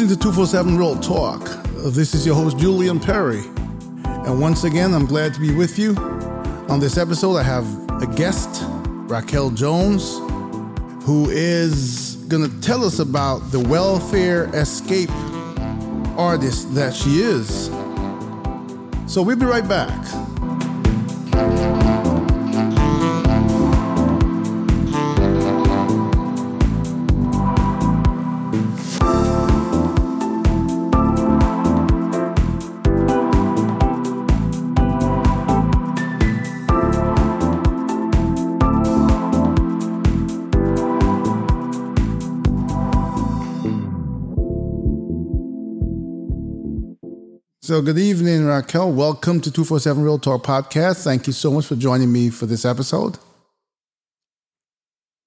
[0.00, 1.44] listening to 247 Real Talk.
[1.92, 3.42] This is your host, Julian Perry.
[4.24, 5.94] And once again, I'm glad to be with you.
[6.70, 7.66] On this episode, I have
[8.00, 8.62] a guest,
[9.10, 10.16] Raquel Jones,
[11.04, 15.10] who is going to tell us about the welfare escape
[16.16, 17.66] artist that she is.
[19.06, 20.29] So we'll be right back.
[47.70, 48.90] So, good evening, Raquel.
[48.90, 51.04] Welcome to 247 Real Talk Podcast.
[51.04, 53.16] Thank you so much for joining me for this episode.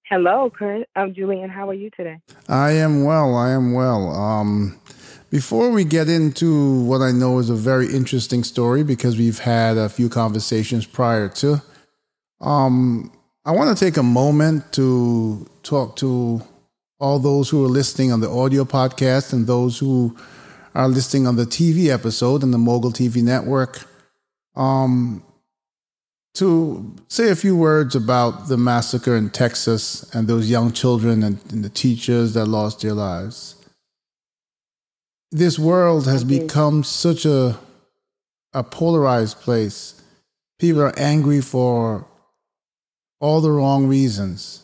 [0.10, 0.84] Hello, Chris.
[0.94, 1.50] I'm Julian.
[1.50, 2.20] How are you today?
[2.50, 3.34] I am well.
[3.38, 4.10] I am well.
[4.14, 4.78] Um,
[5.30, 9.78] before we get into what I know is a very interesting story, because we've had
[9.78, 11.62] a few conversations prior to,
[12.42, 13.10] um,
[13.46, 16.42] I want to take a moment to talk to
[17.00, 20.18] all those who are listening on the audio podcast and those who
[20.74, 23.88] are listing on the TV episode in the Mogul TV network.
[24.56, 25.24] Um,
[26.36, 31.40] to say a few words about the massacre in Texas and those young children and,
[31.52, 33.56] and the teachers that lost their lives.
[35.32, 37.58] This world has become such a
[38.54, 40.02] a polarized place.
[40.60, 42.08] People are angry for
[43.20, 44.62] all the wrong reasons.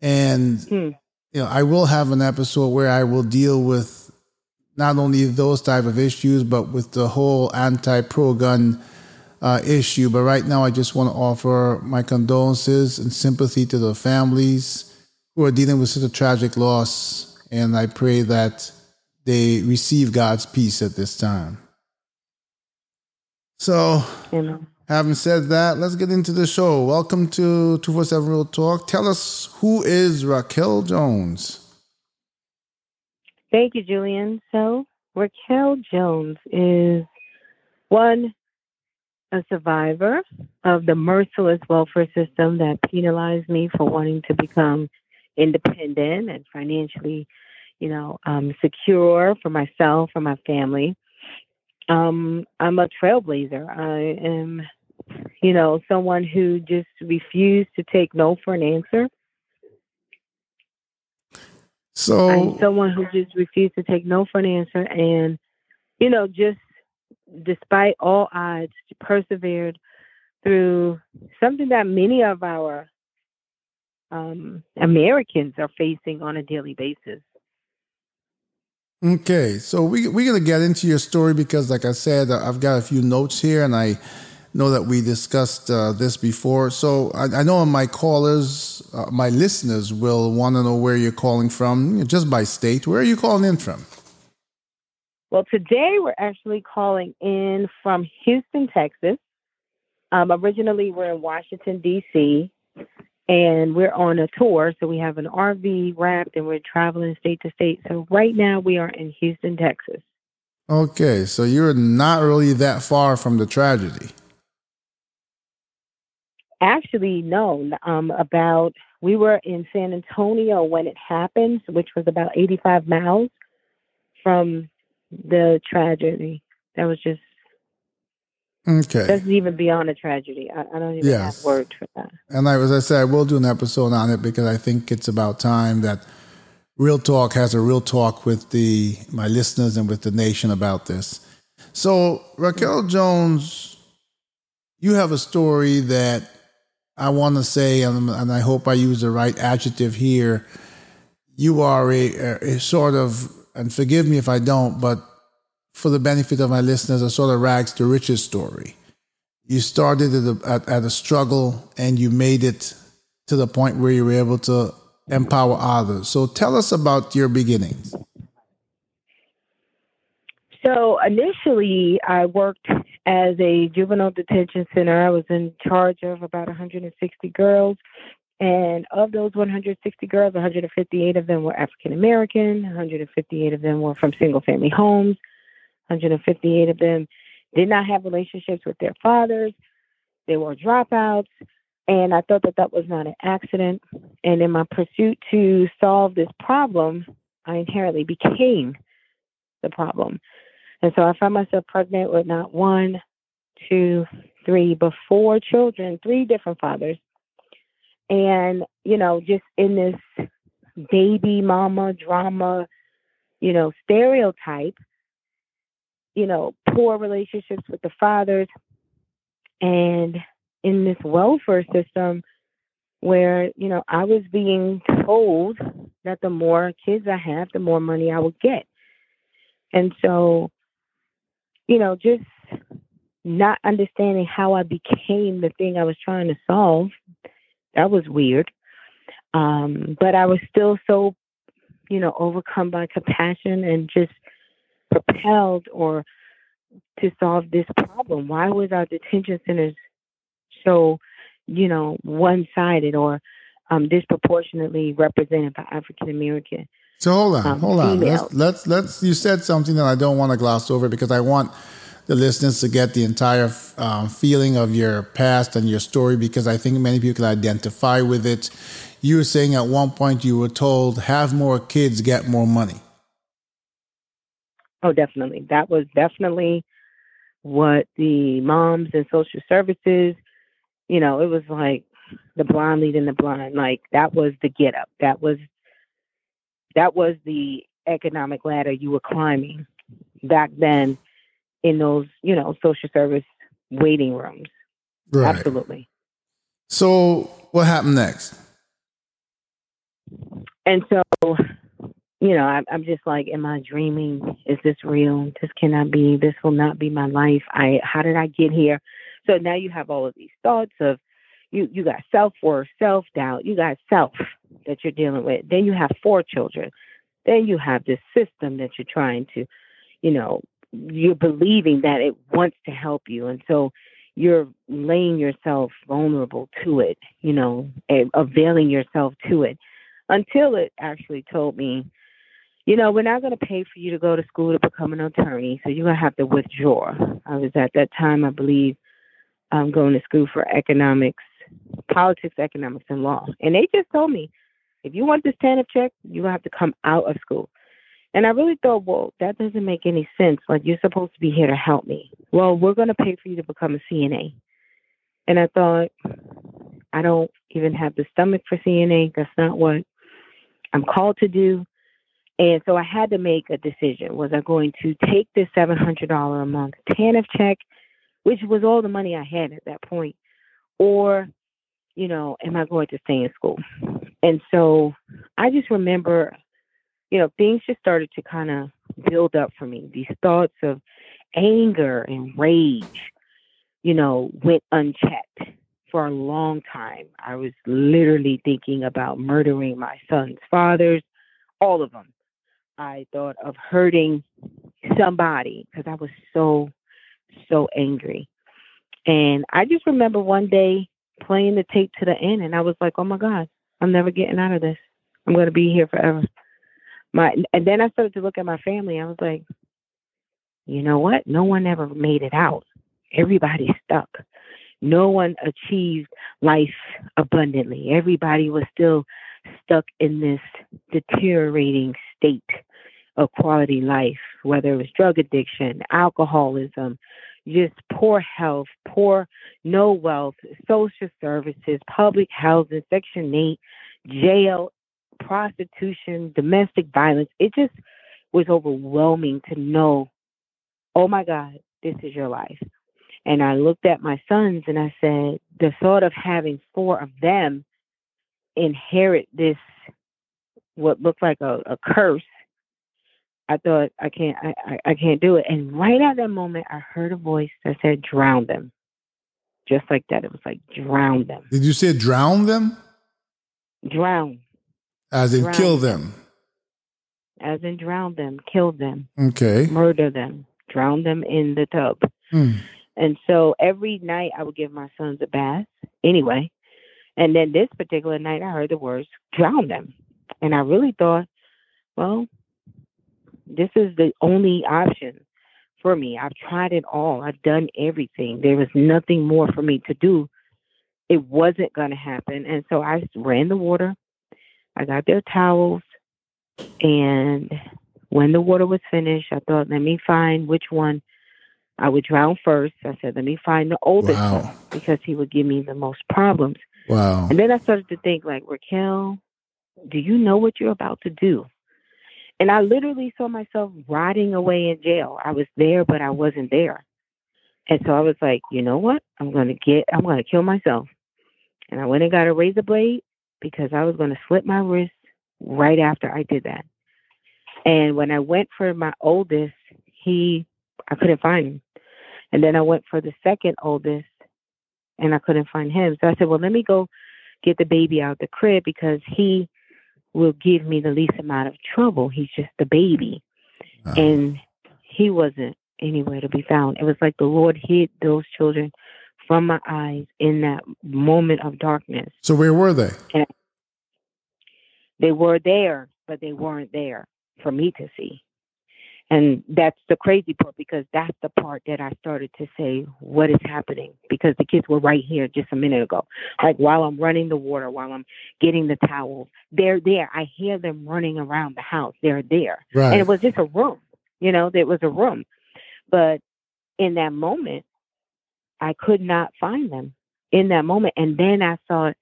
[0.00, 0.90] And hmm.
[1.32, 4.03] you know, I will have an episode where I will deal with
[4.76, 8.82] not only those type of issues, but with the whole anti-pro-gun
[9.40, 10.10] uh, issue.
[10.10, 14.90] But right now, I just want to offer my condolences and sympathy to the families
[15.36, 18.70] who are dealing with such a tragic loss, and I pray that
[19.24, 21.58] they receive God's peace at this time.
[23.58, 24.02] So,
[24.32, 24.66] Amen.
[24.88, 26.84] having said that, let's get into the show.
[26.84, 28.86] Welcome to 247 Real Talk.
[28.86, 31.63] Tell us who is Raquel Jones?
[33.54, 34.42] Thank you, Julian.
[34.50, 34.84] So,
[35.14, 37.04] Raquel Jones is
[37.88, 38.34] one,
[39.30, 40.22] a survivor
[40.64, 44.90] of the merciless welfare system that penalized me for wanting to become
[45.36, 47.28] independent and financially,
[47.78, 50.96] you know, um, secure for myself and my family.
[51.88, 53.68] Um, I'm a trailblazer.
[53.68, 54.62] I am,
[55.44, 59.08] you know, someone who just refused to take no for an answer
[61.94, 65.38] so I'm someone who just refused to take no for an answer and,
[65.98, 66.58] you know, just
[67.42, 69.78] despite all odds, persevered
[70.42, 71.00] through
[71.40, 72.88] something that many of our
[74.10, 77.20] um, Americans are facing on a daily basis.
[79.04, 82.78] Okay, so we we're gonna get into your story because, like I said, I've got
[82.78, 83.98] a few notes here, and I
[84.54, 86.70] know that we discussed uh, this before.
[86.70, 91.12] So I, I know my callers, uh, my listeners will want to know where you're
[91.12, 92.86] calling from, just by state.
[92.86, 93.84] Where are you calling in from?
[95.30, 99.18] Well, today we're actually calling in from Houston, Texas.
[100.12, 102.52] Um, originally, we're in Washington, D.C.,
[103.26, 104.72] and we're on a tour.
[104.78, 107.80] So we have an RV wrapped and we're traveling state to state.
[107.88, 110.02] So right now we are in Houston, Texas.
[110.70, 114.10] Okay, so you're not really that far from the tragedy.
[116.60, 117.70] Actually, no.
[117.82, 123.28] Um, about we were in San Antonio when it happened, which was about 85 miles
[124.22, 124.70] from
[125.10, 126.42] the tragedy.
[126.76, 127.20] That was just
[128.66, 129.06] okay.
[129.06, 130.50] Doesn't even beyond a tragedy.
[130.50, 131.36] I, I don't even yes.
[131.36, 132.10] have words for that.
[132.30, 134.90] And I, as I said, I will do an episode on it because I think
[134.90, 136.04] it's about time that
[136.76, 140.86] Real Talk has a real talk with the my listeners and with the nation about
[140.86, 141.20] this.
[141.72, 143.76] So Raquel Jones,
[144.78, 146.30] you have a story that
[146.96, 150.46] I want to say, and, and, I hope I use the right adjective here,
[151.36, 152.06] you are a,
[152.40, 154.98] a, sort of, and forgive me if I don't, but
[155.72, 158.76] for the benefit of my listeners, a sort of rags to riches story.
[159.46, 162.74] You started at a, at, at a struggle and you made it
[163.26, 164.72] to the point where you were able to
[165.08, 166.08] empower others.
[166.08, 167.94] So tell us about your beginnings.
[170.64, 172.68] So initially, I worked
[173.06, 175.06] as a juvenile detention center.
[175.06, 177.76] I was in charge of about 160 girls.
[178.40, 183.94] And of those 160 girls, 158 of them were African American, 158 of them were
[183.94, 185.16] from single family homes,
[185.86, 187.06] 158 of them
[187.54, 189.52] did not have relationships with their fathers.
[190.26, 191.28] They were dropouts.
[191.86, 193.82] And I thought that that was not an accident.
[194.24, 197.04] And in my pursuit to solve this problem,
[197.46, 198.74] I inherently became
[199.62, 200.20] the problem.
[200.84, 203.00] And so I found myself pregnant with not one,
[203.70, 204.04] two,
[204.44, 206.98] three, but four children, three different fathers.
[208.10, 210.26] And, you know, just in this
[210.90, 212.68] baby mama drama,
[213.40, 214.76] you know, stereotype,
[216.14, 218.48] you know, poor relationships with the fathers.
[219.62, 220.18] And
[220.62, 222.22] in this welfare system
[223.00, 225.56] where, you know, I was being told
[226.04, 228.66] that the more kids I have, the more money I would get.
[229.72, 230.50] And so,
[231.68, 232.24] you know, just
[233.24, 236.90] not understanding how I became the thing I was trying to solve,
[237.74, 238.50] that was weird.
[239.32, 241.14] Um, but I was still so,
[241.88, 244.12] you know, overcome by compassion and just
[244.90, 246.04] propelled or
[247.00, 248.28] to solve this problem.
[248.28, 249.74] Why was our detention centers
[250.64, 250.98] so,
[251.46, 253.20] you know, one sided or
[253.70, 256.68] um, disproportionately represented by African American?
[256.98, 258.00] So hold on, um, hold on.
[258.00, 259.02] Let's, let's let's.
[259.02, 261.52] You said something that I don't want to gloss over because I want
[262.06, 266.46] the listeners to get the entire um, feeling of your past and your story because
[266.46, 268.50] I think many people can identify with it.
[269.00, 272.80] You were saying at one point you were told, have more kids, get more money.
[274.82, 275.46] Oh, definitely.
[275.48, 276.64] That was definitely
[277.42, 280.14] what the moms and social services,
[280.88, 281.84] you know, it was like
[282.36, 283.54] the blind leading the blind.
[283.54, 284.88] Like that was the get up.
[285.00, 285.38] That was
[286.74, 289.66] that was the economic ladder you were climbing
[290.22, 290.98] back then
[291.62, 293.24] in those, you know, social service
[293.70, 294.48] waiting rooms.
[295.10, 295.36] Right.
[295.36, 295.88] Absolutely.
[296.68, 298.34] So what happened next?
[300.66, 301.02] And so,
[302.20, 304.36] you know, I, I'm just like, am I dreaming?
[304.46, 305.30] Is this real?
[305.40, 306.16] This cannot be.
[306.16, 307.42] This will not be my life.
[307.50, 308.80] I, how did I get here?
[309.26, 310.98] So now you have all of these thoughts of,
[311.54, 314.12] you, you got self worth, self doubt, you got self
[314.66, 315.48] that you're dealing with.
[315.48, 316.70] Then you have four children.
[317.26, 319.46] Then you have this system that you're trying to,
[320.02, 320.40] you know,
[320.72, 323.28] you're believing that it wants to help you.
[323.28, 323.72] And so
[324.16, 327.70] you're laying yourself vulnerable to it, you know,
[328.14, 329.58] availing yourself to it
[330.08, 331.86] until it actually told me,
[332.66, 334.92] you know, we're not going to pay for you to go to school to become
[334.92, 336.94] an attorney, so you're going to have to withdraw.
[337.26, 338.76] I was at that time, I believe,
[339.52, 341.22] um, going to school for economics,
[341.92, 343.26] politics, economics, and law.
[343.40, 344.30] And they just told me,
[344.82, 347.48] if you want this TANF check, to have to come out of school.
[348.12, 350.38] And I really thought, well, that doesn't make any sense.
[350.48, 352.10] Like, you're supposed to be here to help me.
[352.30, 354.34] Well, we're going to pay for you to become a CNA.
[355.26, 355.88] And I thought,
[356.92, 359.14] I don't even have the stomach for CNA.
[359.16, 359.84] That's not what
[360.72, 361.66] I'm called to do.
[362.38, 364.16] And so I had to make a decision.
[364.16, 367.58] Was I going to take this $700 a month TANF check,
[368.24, 370.16] which was all the money I had at that point,
[370.78, 371.28] or,
[371.94, 373.58] you know, am I going to stay in school?
[374.22, 374.94] And so
[375.36, 376.36] I just remember,
[377.10, 378.70] you know, things just started to kind of
[379.08, 379.90] build up for me.
[379.92, 380.80] These thoughts of
[381.36, 383.12] anger and rage,
[383.82, 385.40] you know, went unchecked
[385.90, 387.06] for a long time.
[387.18, 391.02] I was literally thinking about murdering my son's fathers,
[391.60, 392.12] all of them.
[392.78, 394.24] I thought of hurting
[394.98, 396.70] somebody because I was so,
[397.48, 398.28] so angry.
[399.06, 400.88] And I just remember one day
[401.22, 403.48] playing the tape to the end, and I was like, oh my God,
[403.80, 404.78] I'm never getting out of this.
[405.26, 406.22] I'm going to be here forever.
[407.12, 409.00] My, and then I started to look at my family.
[409.00, 409.44] I was like,
[410.66, 411.26] you know what?
[411.26, 412.64] No one ever made it out.
[413.12, 414.08] Everybody's stuck
[414.84, 416.74] no one achieved life
[417.16, 417.90] abundantly.
[417.90, 419.04] Everybody was still
[419.62, 420.40] stuck in this
[420.92, 422.44] deteriorating state
[423.16, 426.98] of quality life, whether it was drug addiction, alcoholism,
[427.46, 429.28] just poor health, poor,
[429.64, 430.34] no wealth,
[430.68, 433.60] social services, public housing, Section 8,
[434.08, 434.72] jail,
[435.20, 437.28] prostitution, domestic violence.
[437.38, 437.74] It just
[438.32, 440.10] was overwhelming to know,
[440.94, 442.58] oh my God, this is your life.
[443.26, 447.10] And I looked at my sons and I said, the thought of having four of
[447.22, 447.64] them
[448.56, 449.56] inherit this,
[450.74, 452.22] what looked like a, a curse,
[453.48, 455.44] I thought I can't, I, I, I can't do it.
[455.48, 458.72] And right at that moment, I heard a voice that said, drown them.
[459.68, 460.24] Just like that.
[460.24, 461.42] It was like, drown them.
[461.50, 462.76] Did you say drown them?
[463.88, 464.40] Drown.
[465.12, 466.14] As in drown kill them.
[467.40, 469.08] As in drown them, kill them.
[469.18, 469.66] Okay.
[469.70, 470.46] Murder them.
[470.70, 471.98] Drown them in the tub.
[472.30, 472.52] Hmm.
[472.96, 475.66] And so every night I would give my sons a bath
[476.02, 476.50] anyway.
[477.16, 479.94] And then this particular night I heard the words, drown them.
[480.40, 481.26] And I really thought,
[481.96, 482.26] well,
[483.46, 485.20] this is the only option
[485.82, 486.18] for me.
[486.20, 488.40] I've tried it all, I've done everything.
[488.42, 490.28] There was nothing more for me to do.
[491.08, 492.46] It wasn't going to happen.
[492.46, 493.94] And so I ran the water,
[494.76, 495.82] I got their towels,
[496.80, 497.50] and
[498.08, 501.02] when the water was finished, I thought, let me find which one
[501.78, 502.74] I would drown first.
[502.84, 504.42] I said, let me find the oldest Wow.
[504.42, 506.56] one because he would give me the most problems.
[506.88, 507.28] Wow.
[507.28, 509.18] And then I started to think, like, Raquel,
[509.88, 511.46] do you know what you're about to do?
[512.40, 515.18] And I literally saw myself rotting away in jail.
[515.24, 516.84] I was there, but I wasn't there.
[517.68, 519.02] And so I was like, you know what?
[519.18, 520.88] I'm going to get, I'm going to kill myself.
[521.70, 523.02] And I went and got a razor blade
[523.40, 524.92] because I was going to slit my wrist
[525.40, 526.64] right after I did that.
[527.64, 529.54] And when I went for my oldest,
[529.86, 530.46] he,
[530.90, 531.62] I couldn't find him.
[532.32, 534.06] And then I went for the second oldest
[534.98, 535.96] and I couldn't find him.
[536.00, 536.88] So I said, well, let me go
[537.42, 539.48] get the baby out the crib because he
[540.14, 542.08] will give me the least amount of trouble.
[542.08, 543.22] He's just a baby.
[543.84, 543.94] Wow.
[543.96, 544.38] And
[544.82, 546.78] he wasn't anywhere to be found.
[546.78, 548.72] It was like the Lord hid those children
[549.26, 552.08] from my eyes in that moment of darkness.
[552.22, 552.90] so where were they?
[555.00, 557.06] They were there, but they weren't there
[557.42, 558.22] for me to see.
[559.10, 563.30] And that's the crazy part because that's the part that I started to say, what
[563.30, 563.92] is happening?
[564.08, 566.06] Because the kids were right here just a minute ago.
[566.42, 568.06] Like while I'm running the water, while I'm
[568.40, 570.10] getting the towels, they're there.
[570.14, 571.94] I hear them running around the house.
[572.02, 572.64] They're there.
[572.74, 572.92] Right.
[572.92, 573.78] And it was just a room,
[574.20, 575.24] you know, there was a room.
[575.90, 576.20] But
[576.78, 577.66] in that moment,
[578.60, 579.94] I could not find them
[580.32, 580.94] in that moment.
[580.96, 581.94] And then I thought,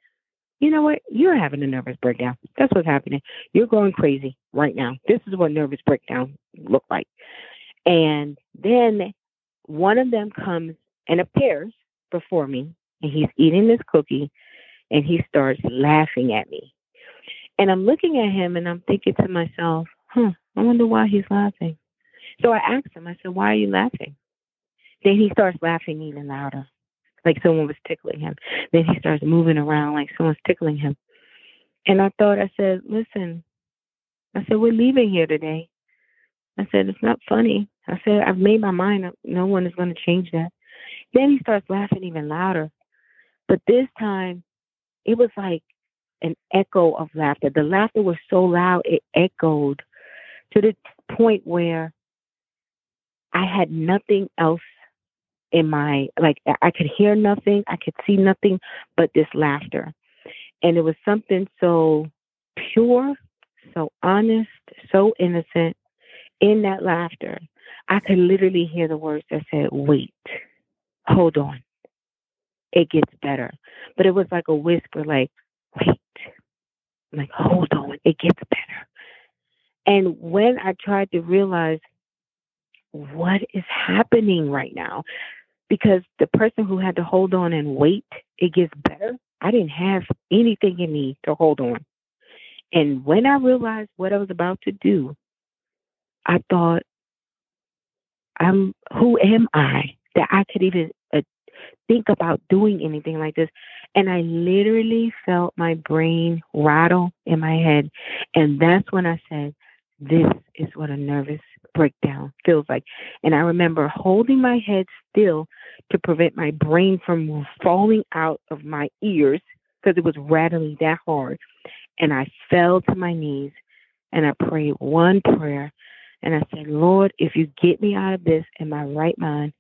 [0.62, 1.00] you know what?
[1.10, 2.38] You're having a nervous breakdown.
[2.56, 3.20] That's what's happening.
[3.52, 4.96] You're going crazy right now.
[5.08, 7.08] This is what nervous breakdown look like.
[7.84, 9.12] And then
[9.66, 10.76] one of them comes
[11.08, 11.72] and appears
[12.12, 14.30] before me, and he's eating this cookie,
[14.92, 16.72] and he starts laughing at me.
[17.58, 21.24] And I'm looking at him, and I'm thinking to myself, huh, I wonder why he's
[21.28, 21.76] laughing.
[22.40, 24.14] So I asked him, I said, why are you laughing?
[25.02, 26.68] Then he starts laughing even louder,
[27.24, 28.34] like someone was tickling him.
[28.72, 30.96] Then he starts moving around like someone's tickling him.
[31.86, 33.42] And I thought, I said, listen,
[34.34, 35.68] I said, we're leaving here today.
[36.58, 37.68] I said, it's not funny.
[37.88, 39.14] I said, I've made my mind up.
[39.24, 40.50] No one is going to change that.
[41.12, 42.70] Then he starts laughing even louder.
[43.48, 44.42] But this time,
[45.04, 45.62] it was like
[46.22, 47.50] an echo of laughter.
[47.52, 49.82] The laughter was so loud, it echoed
[50.52, 50.74] to the
[51.16, 51.92] point where
[53.32, 54.60] I had nothing else
[55.52, 58.58] in my like I could hear nothing, I could see nothing
[58.96, 59.92] but this laughter.
[60.62, 62.06] And it was something so
[62.72, 63.14] pure,
[63.74, 64.48] so honest,
[64.90, 65.76] so innocent
[66.40, 67.38] in that laughter.
[67.88, 70.14] I could literally hear the words that said, Wait,
[71.06, 71.62] hold on.
[72.72, 73.52] It gets better.
[73.96, 75.30] But it was like a whisper, like,
[75.78, 75.98] wait.
[77.12, 78.88] Like, hold on, it gets better.
[79.86, 81.80] And when I tried to realize
[82.92, 85.04] what is happening right now,
[85.72, 88.04] because the person who had to hold on and wait,
[88.36, 89.16] it gets better.
[89.40, 91.82] I didn't have anything in me to hold on.
[92.74, 95.16] And when I realized what I was about to do,
[96.26, 96.82] I thought,
[98.38, 101.22] I'm who am I that I could even uh,
[101.88, 103.48] think about doing anything like this?
[103.94, 107.88] And I literally felt my brain rattle in my head.
[108.34, 109.54] And that's when I said,
[109.98, 111.40] This is what a nervous
[111.74, 112.84] breakdown feels like.
[113.22, 115.46] And I remember holding my head still
[115.90, 119.40] to prevent my brain from falling out of my ears
[119.82, 121.38] because it was rattling that hard.
[121.98, 123.52] And I fell to my knees
[124.12, 125.72] and I prayed one prayer.
[126.22, 129.52] And I said, Lord, if you get me out of this in my right mind,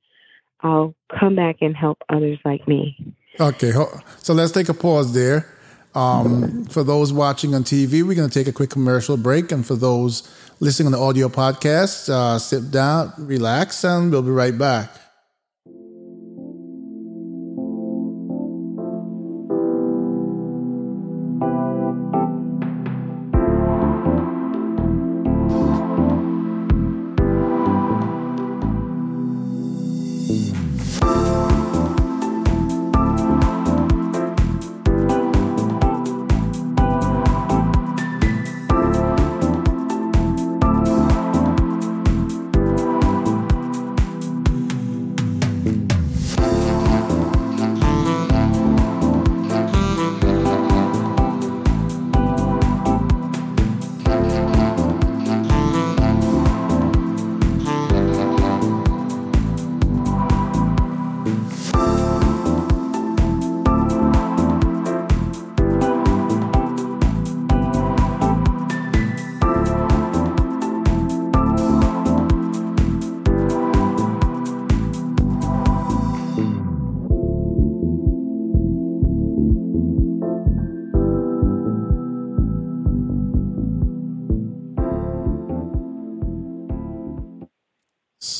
[0.60, 3.14] I'll come back and help others like me.
[3.40, 3.72] Okay,
[4.18, 5.48] so let's take a pause there.
[5.94, 9.52] Um, for those watching on TV, we're going to take a quick commercial break.
[9.52, 10.28] And for those
[10.60, 14.90] listening on the audio podcast, uh, sit down, relax, and we'll be right back.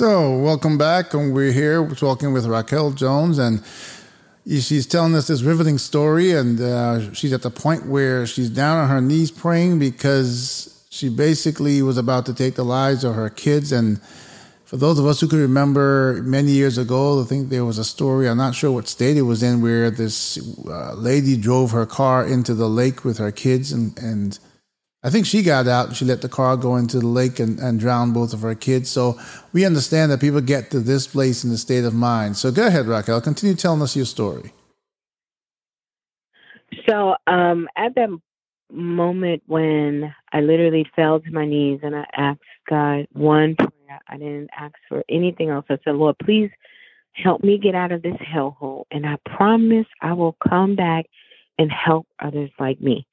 [0.03, 1.15] So, welcome back.
[1.15, 3.63] And we're here talking with Raquel Jones, and
[4.45, 6.33] she's telling us this riveting story.
[6.33, 11.09] And uh, she's at the point where she's down on her knees praying because she
[11.09, 13.71] basically was about to take the lives of her kids.
[13.71, 14.03] And
[14.65, 17.85] for those of us who can remember many years ago, I think there was a
[17.85, 21.87] story, I'm not sure what state it was in, where this uh, lady drove her
[21.87, 24.37] car into the lake with her kids and, and
[25.05, 27.59] I think she got out and she let the car go into the lake and,
[27.59, 27.81] and
[28.15, 28.89] both of her kids.
[28.89, 29.19] So
[29.53, 32.37] we understand that people get to this place in the state of mind.
[32.37, 33.21] So go ahead, Raquel.
[33.21, 34.53] Continue telling us your story.
[36.89, 38.11] So um, at that
[38.71, 42.41] moment when I literally fell to my knees and I asked
[42.71, 45.67] God one prayer, I didn't ask for anything else.
[45.69, 46.51] I said, Lord, please
[47.13, 48.85] help me get out of this hellhole.
[48.93, 51.07] And I promise I will come back
[51.59, 53.07] and help others like me.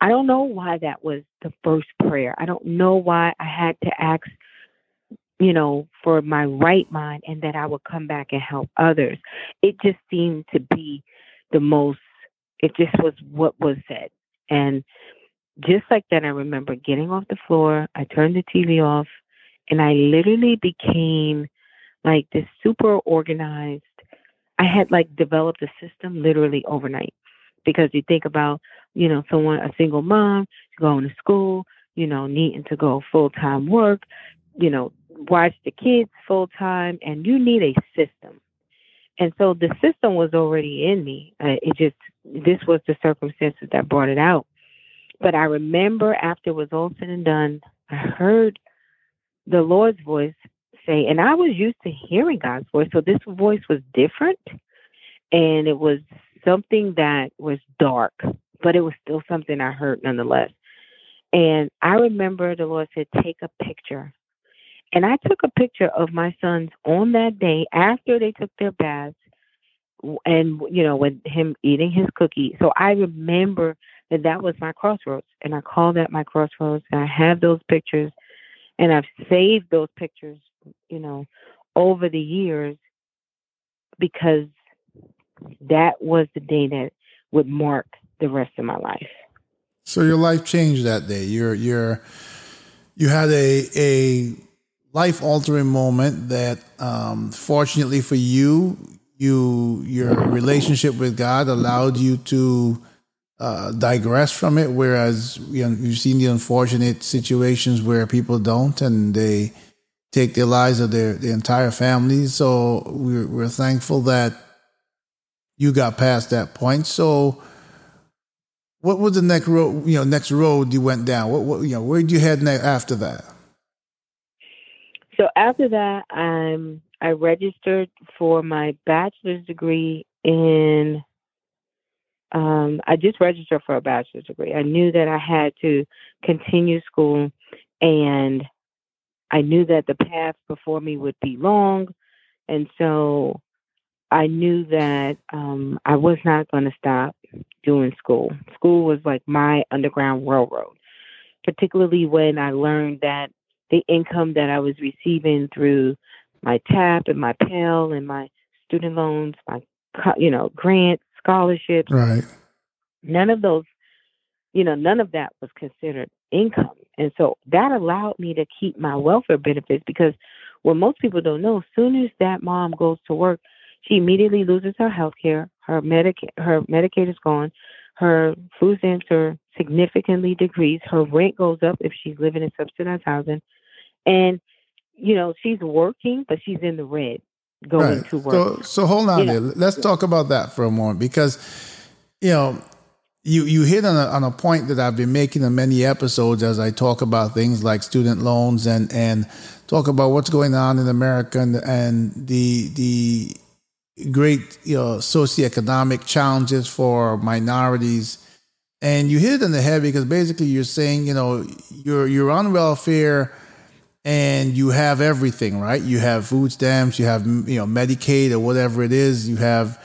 [0.00, 2.34] I don't know why that was the first prayer.
[2.38, 4.22] I don't know why I had to ask,
[5.40, 9.18] you know, for my right mind and that I would come back and help others.
[9.62, 11.02] It just seemed to be
[11.52, 11.98] the most,
[12.60, 14.10] it just was what was said.
[14.50, 14.84] And
[15.60, 19.08] just like that, I remember getting off the floor, I turned the TV off,
[19.68, 21.46] and I literally became
[22.04, 23.82] like this super organized.
[24.58, 27.14] I had like developed a system literally overnight
[27.64, 28.60] because you think about
[28.98, 30.46] you know, someone, a single mom,
[30.80, 34.02] going to school, you know, needing to go full time work,
[34.60, 38.40] you know, watch the kids full time, and you need a system.
[39.20, 41.32] And so the system was already in me.
[41.40, 44.46] Uh, it just, this was the circumstances that brought it out.
[45.20, 47.60] But I remember after it was all said and done,
[47.90, 48.58] I heard
[49.46, 50.34] the Lord's voice
[50.86, 54.40] say, and I was used to hearing God's voice, so this voice was different.
[55.30, 55.98] And it was
[56.44, 58.14] something that was dark
[58.62, 60.50] but it was still something I heard nonetheless.
[61.32, 64.12] And I remember the Lord said, Take a picture.
[64.94, 68.72] And I took a picture of my sons on that day after they took their
[68.72, 69.16] baths
[70.24, 72.56] and, you know, with him eating his cookie.
[72.58, 73.76] So I remember
[74.10, 75.26] that that was my crossroads.
[75.42, 76.84] And I call that my crossroads.
[76.90, 78.10] And I have those pictures
[78.78, 80.38] and I've saved those pictures,
[80.88, 81.26] you know,
[81.76, 82.78] over the years
[83.98, 84.46] because
[85.68, 86.90] that was the day that
[87.32, 87.86] would mark
[88.20, 89.08] the rest of my life.
[89.84, 91.24] So your life changed that day.
[91.24, 92.02] You're you're
[92.96, 94.32] you had a a
[94.92, 98.76] life altering moment that um, fortunately for you
[99.16, 102.82] you your relationship with God allowed you to
[103.40, 108.82] uh, digress from it whereas you know, you've seen the unfortunate situations where people don't
[108.82, 109.52] and they
[110.10, 114.32] take the lives of their, their entire families so we're, we're thankful that
[115.58, 117.42] you got past that point so
[118.80, 119.86] what was the next road?
[119.86, 121.30] You know, next road you went down.
[121.30, 123.24] What, what you know, where did you head next after that?
[125.16, 131.02] So after that, um, I registered for my bachelor's degree in.
[132.30, 134.52] Um, I just registered for a bachelor's degree.
[134.52, 135.84] I knew that I had to
[136.22, 137.32] continue school,
[137.80, 138.44] and
[139.30, 141.88] I knew that the path before me would be long,
[142.46, 143.40] and so
[144.10, 147.14] I knew that um, I was not going to stop
[147.62, 148.32] doing school.
[148.54, 150.76] School was like my underground railroad,
[151.44, 153.30] particularly when I learned that
[153.70, 155.96] the income that I was receiving through
[156.42, 158.28] my TAP and my Pell and my
[158.66, 159.60] student loans, my
[160.16, 162.24] you know grants, scholarships, right?
[163.02, 163.64] None of those,
[164.52, 168.78] you know, none of that was considered income, and so that allowed me to keep
[168.78, 170.14] my welfare benefits because
[170.62, 173.40] what most people don't know, as soon as that mom goes to work
[173.82, 175.48] she immediately loses her health care.
[175.60, 177.52] Her medic her Medicaid is gone.
[177.94, 180.84] Her food stamps are significantly decreased.
[180.86, 183.42] Her rent goes up if she's living in subsidized housing.
[184.06, 184.40] And,
[184.94, 187.20] you know, she's working, but she's in the red
[187.66, 188.10] going right.
[188.10, 188.32] to work.
[188.32, 189.40] So, so hold on you there.
[189.40, 189.52] Know.
[189.56, 191.38] Let's talk about that for a moment because,
[192.20, 192.62] you know,
[193.24, 196.42] you, you hit on a, on a point that I've been making in many episodes
[196.42, 199.26] as I talk about things like student loans and, and
[199.66, 203.36] talk about what's going on in America and, and the, the
[204.10, 208.24] great you know, socioeconomic challenges for minorities.
[208.80, 212.30] And you hit it in the head because basically you're saying, you know, you're you're
[212.30, 213.32] on welfare
[214.04, 215.82] and you have everything, right?
[215.82, 219.84] You have food stamps, you have you know Medicaid or whatever it is, you have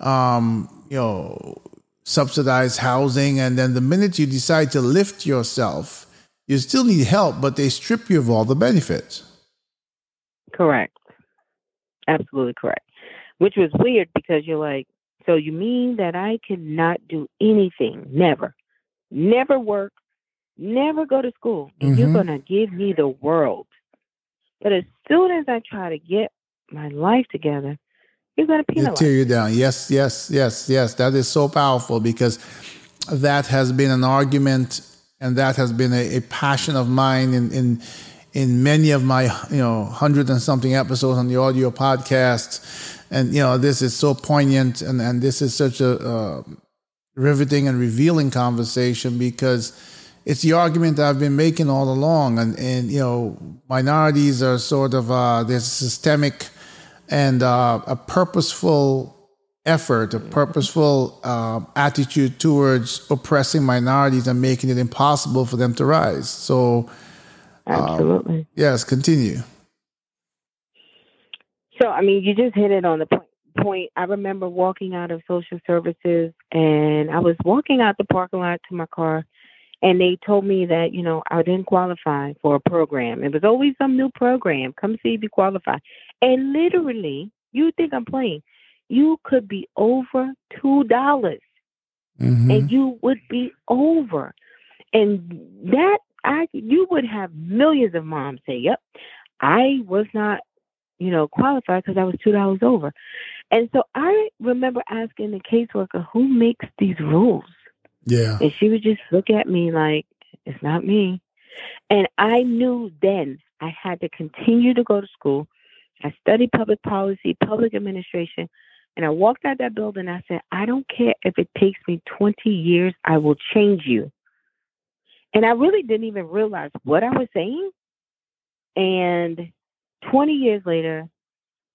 [0.00, 1.60] um, you know
[2.04, 6.06] subsidized housing, and then the minute you decide to lift yourself,
[6.48, 9.22] you still need help, but they strip you of all the benefits.
[10.52, 10.96] Correct.
[12.08, 12.89] Absolutely correct
[13.40, 14.86] which was weird because you're like,
[15.26, 18.06] so you mean that I cannot do anything?
[18.10, 18.54] Never,
[19.10, 19.92] never work,
[20.56, 22.00] never go to school, and mm-hmm.
[22.00, 23.66] you're gonna give me the world?
[24.60, 26.32] But as soon as I try to get
[26.70, 27.78] my life together,
[28.36, 28.98] you're going to penalize.
[28.98, 29.52] tear you down.
[29.54, 30.94] Yes, yes, yes, yes.
[30.94, 32.38] That is so powerful because
[33.10, 34.82] that has been an argument
[35.20, 37.82] and that has been a, a passion of mine in, in
[38.32, 43.34] in many of my you know hundred and something episodes on the audio podcast and
[43.34, 46.42] you know this is so poignant and and this is such a uh,
[47.14, 49.72] riveting and revealing conversation because
[50.24, 53.36] it's the argument that I've been making all along and and you know
[53.68, 56.48] minorities are sort of uh, there's systemic
[57.08, 59.16] and uh, a purposeful
[59.66, 65.84] effort, a purposeful uh, attitude towards oppressing minorities and making it impossible for them to
[65.84, 66.30] rise.
[66.30, 66.88] So,
[67.70, 69.38] absolutely, um, yes, continue.
[71.80, 73.24] So, I mean, you just hit it on the point.
[73.60, 73.90] Point.
[73.96, 78.60] I remember walking out of social services, and I was walking out the parking lot
[78.68, 79.26] to my car,
[79.82, 83.24] and they told me that you know I didn't qualify for a program.
[83.24, 84.72] It was always some new program.
[84.80, 85.78] Come see if you qualify.
[86.22, 88.42] And literally, you think I'm playing?
[88.88, 91.40] You could be over two dollars,
[92.20, 92.50] mm-hmm.
[92.52, 94.32] and you would be over.
[94.92, 98.80] And that I you would have millions of moms say, "Yep,
[99.40, 100.40] I was not,
[100.98, 102.92] you know, qualified because I was two dollars over."
[103.50, 107.44] And so I remember asking the caseworker, "Who makes these rules?"
[108.04, 108.38] Yeah.
[108.40, 110.06] And she would just look at me like,
[110.46, 111.20] "It's not me."
[111.88, 115.48] And I knew then I had to continue to go to school.
[116.02, 118.48] I studied public policy, public administration,
[118.96, 120.08] and I walked out that building.
[120.08, 124.10] I said, I don't care if it takes me 20 years, I will change you.
[125.34, 127.70] And I really didn't even realize what I was saying.
[128.76, 129.52] And
[130.10, 131.08] 20 years later,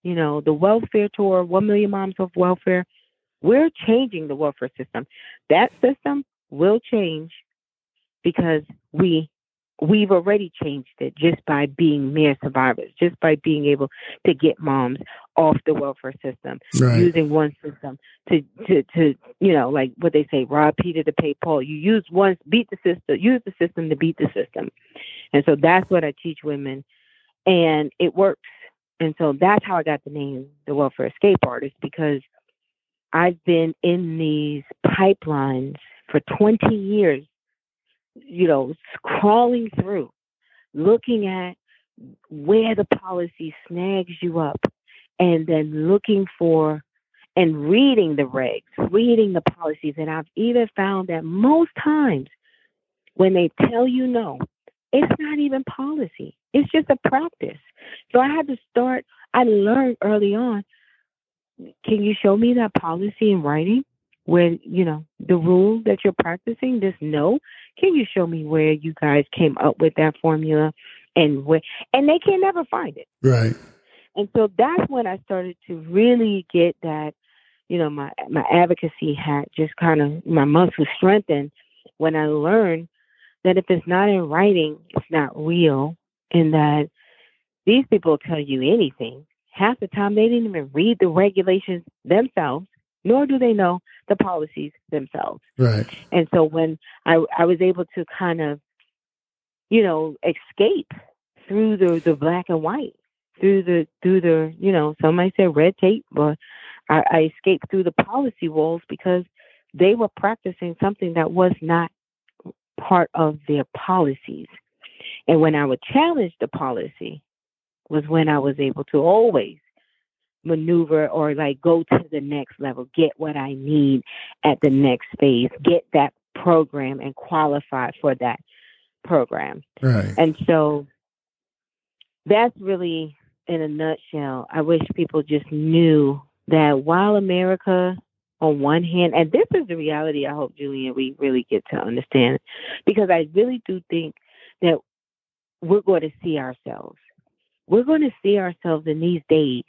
[0.04, 2.86] you know, the welfare tour, 1 million moms of welfare,
[3.42, 5.08] we're changing the welfare system.
[5.50, 7.32] That system will change
[8.24, 9.30] because we
[9.82, 13.90] we've already changed it just by being mere survivors, just by being able
[14.26, 15.00] to get moms
[15.36, 17.00] off the welfare system, right.
[17.00, 21.12] using one system to, to, to, you know, like what they say, rob Peter to
[21.12, 21.62] pay Paul.
[21.62, 24.70] You use once, beat the system, use the system to beat the system.
[25.34, 26.86] And so that's what I teach women.
[27.46, 28.42] And it works.
[29.00, 32.22] And so that's how I got the name, the welfare escape artist, because
[33.12, 35.76] I've been in these pipelines
[36.10, 37.24] for 20 years
[38.16, 38.74] you know,
[39.04, 40.10] crawling through,
[40.74, 41.56] looking at
[42.30, 44.60] where the policy snags you up,
[45.20, 46.82] and then looking for
[47.38, 49.96] and reading the regs, reading the policies.
[49.98, 52.30] And I've even found that most times
[53.16, 54.40] when they tell you no,
[54.94, 57.60] it's not even policy, it's just a practice.
[58.12, 60.64] So I had to start, I learned early on
[61.86, 63.84] can you show me that policy in writing?
[64.26, 67.40] where you know the rule that you're practicing this no
[67.78, 70.72] can you show me where you guys came up with that formula
[71.16, 71.62] and where
[71.94, 73.08] and they can never find it.
[73.22, 73.56] Right.
[74.16, 77.14] And so that's when i started to really get that
[77.68, 81.52] you know my my advocacy hat just kind of my muscles strengthened
[81.98, 82.88] when i learned
[83.44, 85.98] that if it's not in writing it's not real
[86.32, 86.90] and that
[87.66, 89.26] these people tell you anything.
[89.52, 92.68] Half the time they didn't even read the regulations themselves
[93.06, 95.42] nor do they know the policies themselves.
[95.58, 95.88] Right.
[96.12, 98.60] And so when I, I was able to kind of,
[99.70, 100.92] you know, escape
[101.48, 102.96] through the, the black and white,
[103.40, 106.38] through the through the, you know, some might say red tape, but
[106.90, 109.24] I, I escaped through the policy walls because
[109.74, 111.92] they were practicing something that was not
[112.80, 114.48] part of their policies.
[115.28, 117.22] And when I would challenge the policy
[117.90, 119.58] was when I was able to always
[120.46, 124.04] maneuver or like go to the next level, get what I need
[124.44, 128.40] at the next phase, get that program and qualify for that
[129.04, 129.64] program.
[129.82, 130.14] Right.
[130.18, 130.88] And so
[132.26, 133.16] that's really
[133.48, 134.48] in a nutshell.
[134.52, 137.96] I wish people just knew that while America
[138.42, 141.78] on one hand, and this is the reality I hope, Julian, we really get to
[141.78, 142.40] understand
[142.86, 144.16] because I really do think
[144.62, 144.78] that
[145.62, 146.98] we're going to see ourselves.
[147.68, 149.64] We're going to see ourselves in these days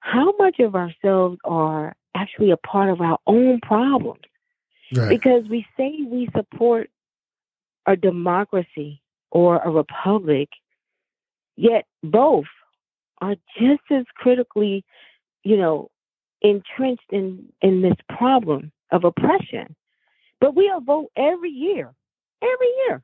[0.00, 4.22] how much of ourselves are actually a part of our own problems.
[4.94, 5.08] Right.
[5.08, 6.90] Because we say we support
[7.86, 10.48] a democracy or a republic,
[11.56, 12.46] yet both
[13.20, 14.84] are just as critically,
[15.44, 15.90] you know,
[16.42, 19.76] entrenched in, in this problem of oppression.
[20.40, 21.92] But we'll vote every year,
[22.42, 23.02] every year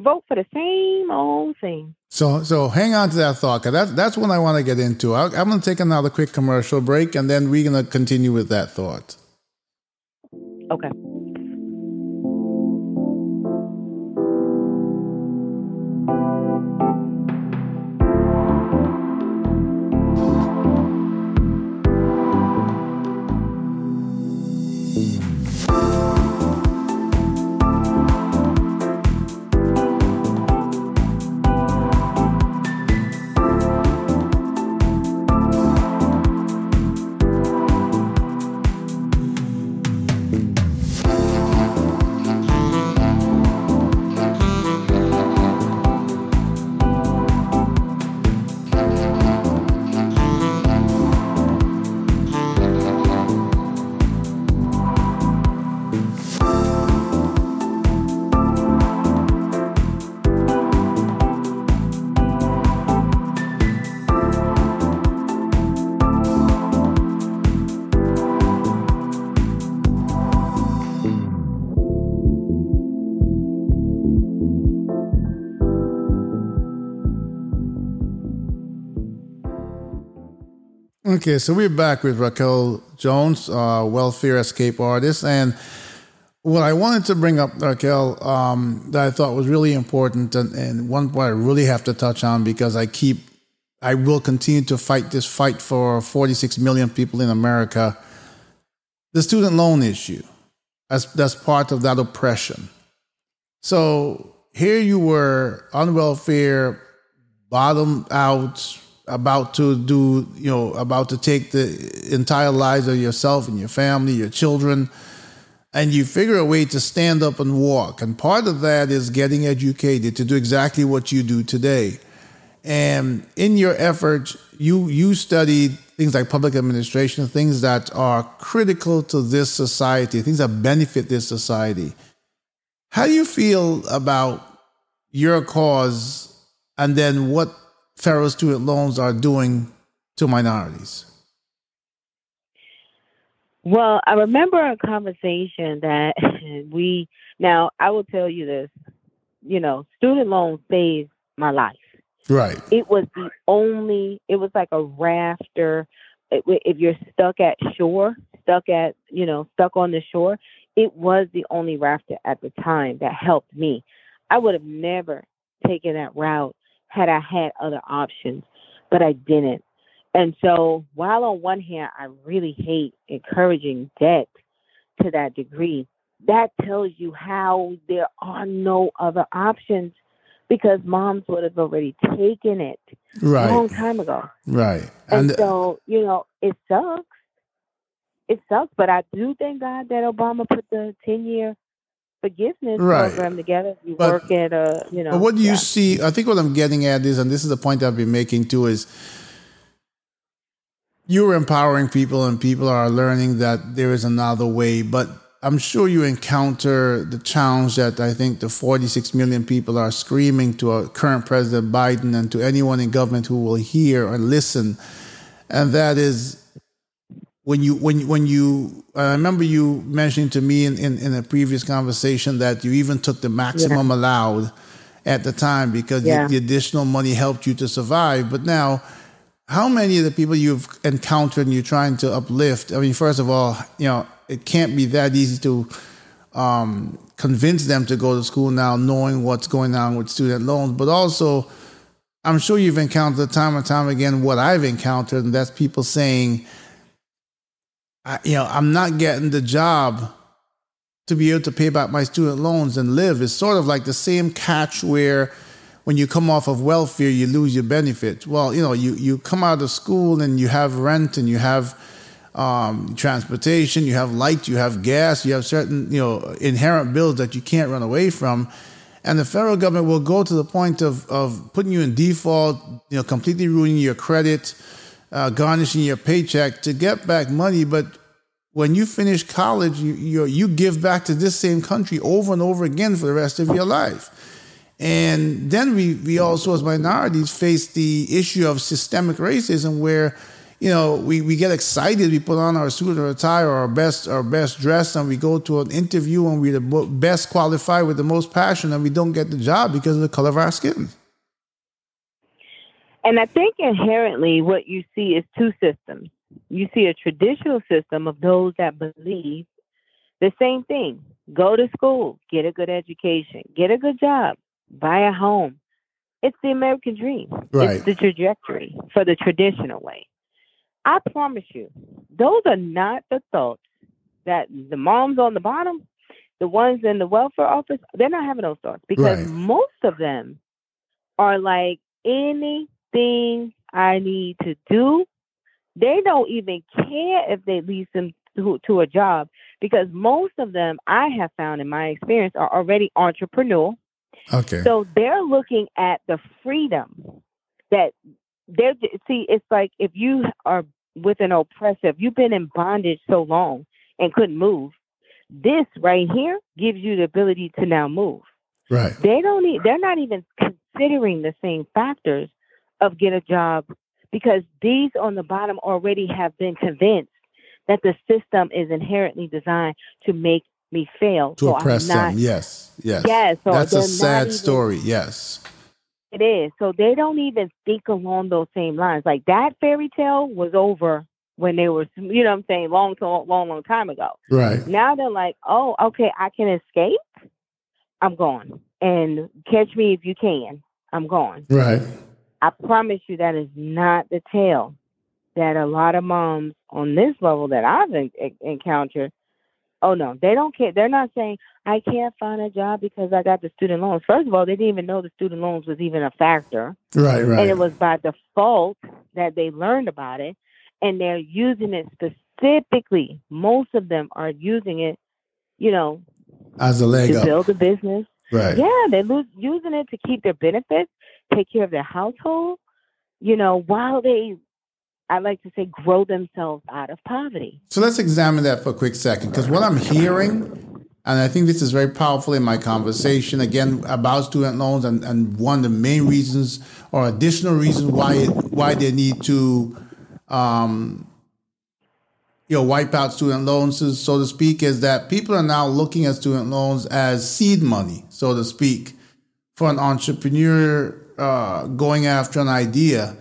[0.00, 1.94] vote for the same old thing.
[2.10, 4.78] So, so hang on to that thought, because that's that's what I want to get
[4.78, 5.14] into.
[5.14, 8.32] i am going to take another quick commercial break, and then we're going to continue
[8.32, 9.16] with that thought.
[10.70, 10.90] Okay.
[81.12, 85.54] Okay, so we're back with Raquel Jones, uh, welfare escape artist, and
[86.40, 90.54] what I wanted to bring up, Raquel, um, that I thought was really important, and,
[90.54, 93.18] and one point I really have to touch on because I keep,
[93.82, 97.94] I will continue to fight this fight for 46 million people in America.
[99.12, 100.22] The student loan issue,
[100.88, 102.70] as that's part of that oppression.
[103.60, 106.80] So here you were on welfare,
[107.50, 113.48] bottom out, about to do, you know, about to take the entire lives of yourself
[113.48, 114.90] and your family, your children,
[115.74, 118.02] and you figure a way to stand up and walk.
[118.02, 121.98] And part of that is getting educated to do exactly what you do today.
[122.64, 129.02] And in your efforts, you you studied things like public administration, things that are critical
[129.04, 131.92] to this society, things that benefit this society.
[132.90, 134.46] How do you feel about
[135.10, 136.38] your cause
[136.78, 137.52] and then what
[138.02, 139.72] federal student loans are doing
[140.16, 141.06] to minorities?
[143.64, 146.14] Well, I remember a conversation that
[146.72, 148.70] we now I will tell you this,
[149.46, 151.76] you know, student loans saved my life.
[152.28, 152.60] Right.
[152.72, 155.86] It was the only it was like a rafter
[156.32, 160.38] if you're stuck at shore, stuck at, you know, stuck on the shore,
[160.76, 163.84] it was the only rafter at the time that helped me.
[164.30, 165.24] I would have never
[165.66, 166.56] taken that route
[166.92, 168.44] had I had other options,
[168.90, 169.64] but I didn't.
[170.14, 174.28] And so, while on one hand, I really hate encouraging debt
[175.02, 175.88] to that degree,
[176.26, 179.92] that tells you how there are no other options
[180.48, 182.80] because moms would have already taken it
[183.22, 183.48] right.
[183.48, 184.28] a long time ago.
[184.46, 184.90] Right.
[185.08, 187.06] And, and so, you know, it sucks.
[188.28, 191.56] It sucks, but I do thank God that Obama put the 10 year
[192.22, 193.08] forgiveness right.
[193.08, 193.76] program together.
[193.84, 195.10] You but, work at a, you know.
[195.10, 196.00] But what do you see?
[196.00, 198.48] I think what I'm getting at is, and this is the point I've been making
[198.48, 198.86] too, is
[201.06, 204.82] you're empowering people and people are learning that there is another way.
[204.82, 205.08] But
[205.42, 210.54] I'm sure you encounter the challenge that I think the 46 million people are screaming
[210.58, 214.78] to our current President Biden and to anyone in government who will hear and listen.
[215.50, 216.41] And that is
[217.44, 221.22] when you when when you I remember you mentioning to me in, in, in, a
[221.22, 223.94] previous conversation that you even took the maximum yeah.
[223.94, 224.52] allowed
[225.04, 226.22] at the time because yeah.
[226.22, 228.30] the, the, additional money helped you to survive.
[228.30, 228.80] But now,
[229.48, 232.72] how many of the people you've encountered and you're trying to uplift?
[232.72, 235.68] I mean, first of all, you know, it can't be that easy to
[236.34, 240.72] um, convince them to go to school now, knowing what's going on with student loans,
[240.72, 241.48] but also.
[242.24, 246.46] I'm sure you've encountered time and time again what I've encountered, and that's people saying,
[248.04, 250.12] I, you know, I'm not getting the job
[251.06, 253.22] to be able to pay back my student loans and live.
[253.22, 255.32] It's sort of like the same catch where
[255.84, 258.26] when you come off of welfare, you lose your benefits.
[258.26, 261.38] Well, you know, you, you come out of school and you have rent and you
[261.38, 261.78] have
[262.34, 267.16] um, transportation, you have light, you have gas, you have certain, you know, inherent bills
[267.16, 268.48] that you can't run away from.
[269.04, 272.58] And the federal government will go to the point of, of putting you in default,
[272.88, 274.54] you know, completely ruining your credit,
[275.12, 277.64] uh, garnishing your paycheck to get back money.
[277.64, 277.86] But
[278.52, 282.42] when you finish college, you, you, you give back to this same country over and
[282.42, 284.10] over again for the rest of your life.
[284.80, 290.16] And then we, we also, as minorities, face the issue of systemic racism where,
[290.58, 293.68] you know, we, we get excited, we put on our suit or tie or our
[293.68, 297.86] best our best dress and we go to an interview and we're the best qualified
[297.86, 300.36] with the most passion and we don't get the job because of the color of
[300.36, 300.88] our skin.
[303.04, 306.10] And I think inherently what you see is two systems.
[306.48, 309.46] You see a traditional system of those that believe
[310.20, 314.36] the same thing go to school, get a good education, get a good job,
[314.70, 315.58] buy a home.
[316.22, 317.28] It's the American dream.
[317.52, 317.76] Right.
[317.76, 320.06] It's the trajectory for the traditional way.
[320.84, 321.70] I promise you,
[322.16, 323.62] those are not the thoughts
[324.24, 325.86] that the moms on the bottom,
[326.38, 329.28] the ones in the welfare office, they're not having those thoughts because right.
[329.28, 330.38] most of them
[331.18, 335.04] are like any thing I need to do.
[335.76, 339.28] They don't even care if they lease them to, to a job
[339.60, 343.72] because most of them I have found in my experience are already entrepreneur.
[344.32, 344.62] Okay.
[344.62, 347.22] So they're looking at the freedom
[347.70, 347.92] that
[348.48, 348.74] they're
[349.06, 353.64] see it's like if you are with an oppressive, you've been in bondage so long
[353.98, 354.72] and couldn't move.
[355.30, 358.20] This right here gives you the ability to now move.
[358.70, 358.92] Right.
[359.02, 362.28] They don't need, they're not even considering the same factors
[362.82, 363.64] of get a job
[364.10, 367.10] because these on the bottom already have been convinced
[367.68, 371.34] that the system is inherently designed to make me fail.
[371.36, 372.18] To so oppress not, them.
[372.18, 372.72] Yes.
[372.82, 373.04] Yes.
[373.06, 373.38] Yes.
[373.44, 374.76] So That's a sad even, story.
[374.78, 375.40] Yes.
[376.10, 376.52] It is.
[376.58, 379.04] So they don't even think along those same lines.
[379.06, 382.94] Like that fairy tale was over when they were, you know what I'm saying, long,
[383.00, 384.08] long, long, long time ago.
[384.30, 384.66] Right.
[384.66, 387.00] Now they're like, oh, okay, I can escape.
[388.02, 388.60] I'm gone.
[388.80, 390.62] And catch me if you can.
[390.92, 391.46] I'm gone.
[391.48, 391.80] Right.
[392.42, 394.74] I promise you that is not the tale
[395.36, 399.12] that a lot of moms on this level that I've en- encountered.
[399.80, 400.72] Oh no, they don't care.
[400.72, 404.02] They're not saying I can't find a job because I got the student loans.
[404.06, 406.76] First of all, they didn't even know the student loans was even a factor.
[406.94, 407.38] Right, right.
[407.40, 408.76] And it was by default
[409.14, 410.36] that they learned about it
[410.82, 413.20] and they're using it specifically.
[413.30, 414.98] Most of them are using it,
[415.58, 416.02] you know,
[416.58, 417.24] as a leg to up.
[417.24, 418.06] build a business.
[418.32, 418.56] Right.
[418.56, 420.90] Yeah, they're lo- using it to keep their benefits,
[421.34, 422.58] take care of their household,
[423.20, 424.36] you know, while they,
[425.08, 427.60] I like to say, grow themselves out of poverty.
[427.70, 430.42] So let's examine that for a quick second, because what I'm hearing,
[431.04, 435.04] and I think this is very powerful in my conversation again about student loans, and,
[435.04, 436.60] and one of the main reasons
[436.92, 439.76] or additional reasons why why they need to,
[440.28, 441.06] um,
[442.48, 446.06] you know, wipe out student loans, so to speak, is that people are now looking
[446.06, 448.92] at student loans as seed money, so to speak,
[449.56, 453.16] for an entrepreneur uh, going after an idea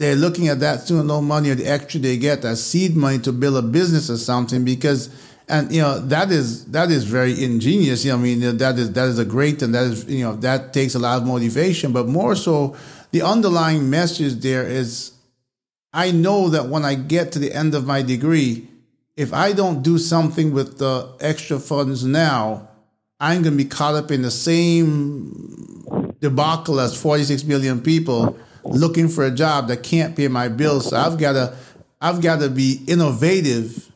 [0.00, 3.18] they're looking at that student loan money or the extra they get as seed money
[3.18, 5.10] to build a business or something because
[5.46, 8.92] and you know that is that is very ingenious you know i mean that is
[8.92, 11.92] that is a great and that is you know that takes a lot of motivation
[11.92, 12.74] but more so
[13.10, 15.12] the underlying message there is
[15.92, 18.66] i know that when i get to the end of my degree
[19.16, 22.68] if i don't do something with the extra funds now
[23.18, 29.08] i'm going to be caught up in the same debacle as 46 million people looking
[29.08, 30.88] for a job that can't pay my bills.
[30.88, 31.56] So I've got to,
[32.00, 33.90] I've got to be innovative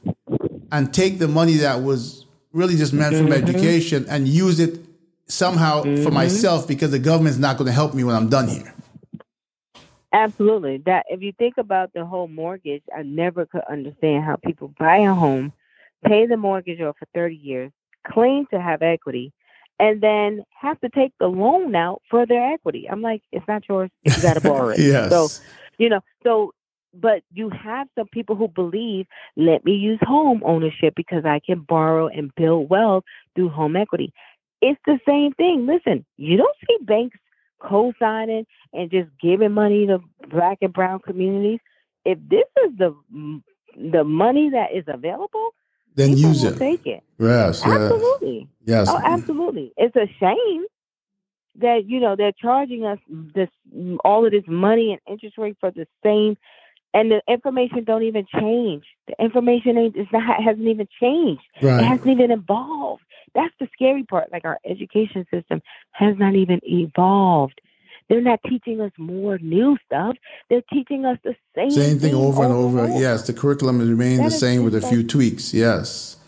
[0.72, 3.48] and take the money that was really just meant for Mm-hmm.
[3.48, 4.80] education and use it
[5.26, 8.74] somehow for myself because the government's not going to help me when I'm done here.
[10.12, 10.78] Absolutely.
[10.86, 14.98] That if you think about the whole mortgage, I never could understand how people buy
[14.98, 15.52] a home,
[16.04, 17.72] pay the mortgage off for 30 years,
[18.06, 19.32] claim to have equity,
[19.78, 22.88] and then have to take the loan out for their equity.
[22.90, 23.90] I'm like, it's not yours.
[24.04, 24.78] You got to borrow it.
[24.78, 25.10] Yes.
[25.10, 25.28] So,
[25.78, 26.52] you know, so,
[26.92, 29.06] but you have some people who believe,
[29.36, 34.12] let me use home ownership because I can borrow and build wealth through home equity.
[34.62, 35.66] It's the same thing.
[35.66, 37.18] Listen, you don't see banks
[37.60, 41.60] co-signing and just giving money to black and brown communities.
[42.04, 42.94] If this is the
[43.76, 45.54] the money that is available,
[45.94, 46.58] then use it.
[46.58, 47.02] take it.
[47.18, 47.64] Yes.
[47.64, 48.48] Absolutely.
[48.64, 48.88] Yes.
[48.90, 49.72] Oh, absolutely.
[49.76, 50.64] It's a shame
[51.56, 52.98] that you know they're charging us
[53.34, 53.48] this
[54.04, 56.36] all of this money and interest rate for the same,
[56.92, 58.84] and the information don't even change.
[59.06, 61.42] The information ain't it's not hasn't even changed.
[61.80, 63.02] It hasn't even evolved.
[63.34, 64.32] That's the scary part.
[64.32, 65.60] Like our education system
[65.92, 67.60] has not even evolved.
[68.08, 70.16] They're not teaching us more new stuff.
[70.50, 72.86] They're teaching us the same Same thing over and over.
[72.88, 73.26] Yes.
[73.26, 75.54] The curriculum is remaining That the same with a few like- tweaks.
[75.54, 76.18] Yes.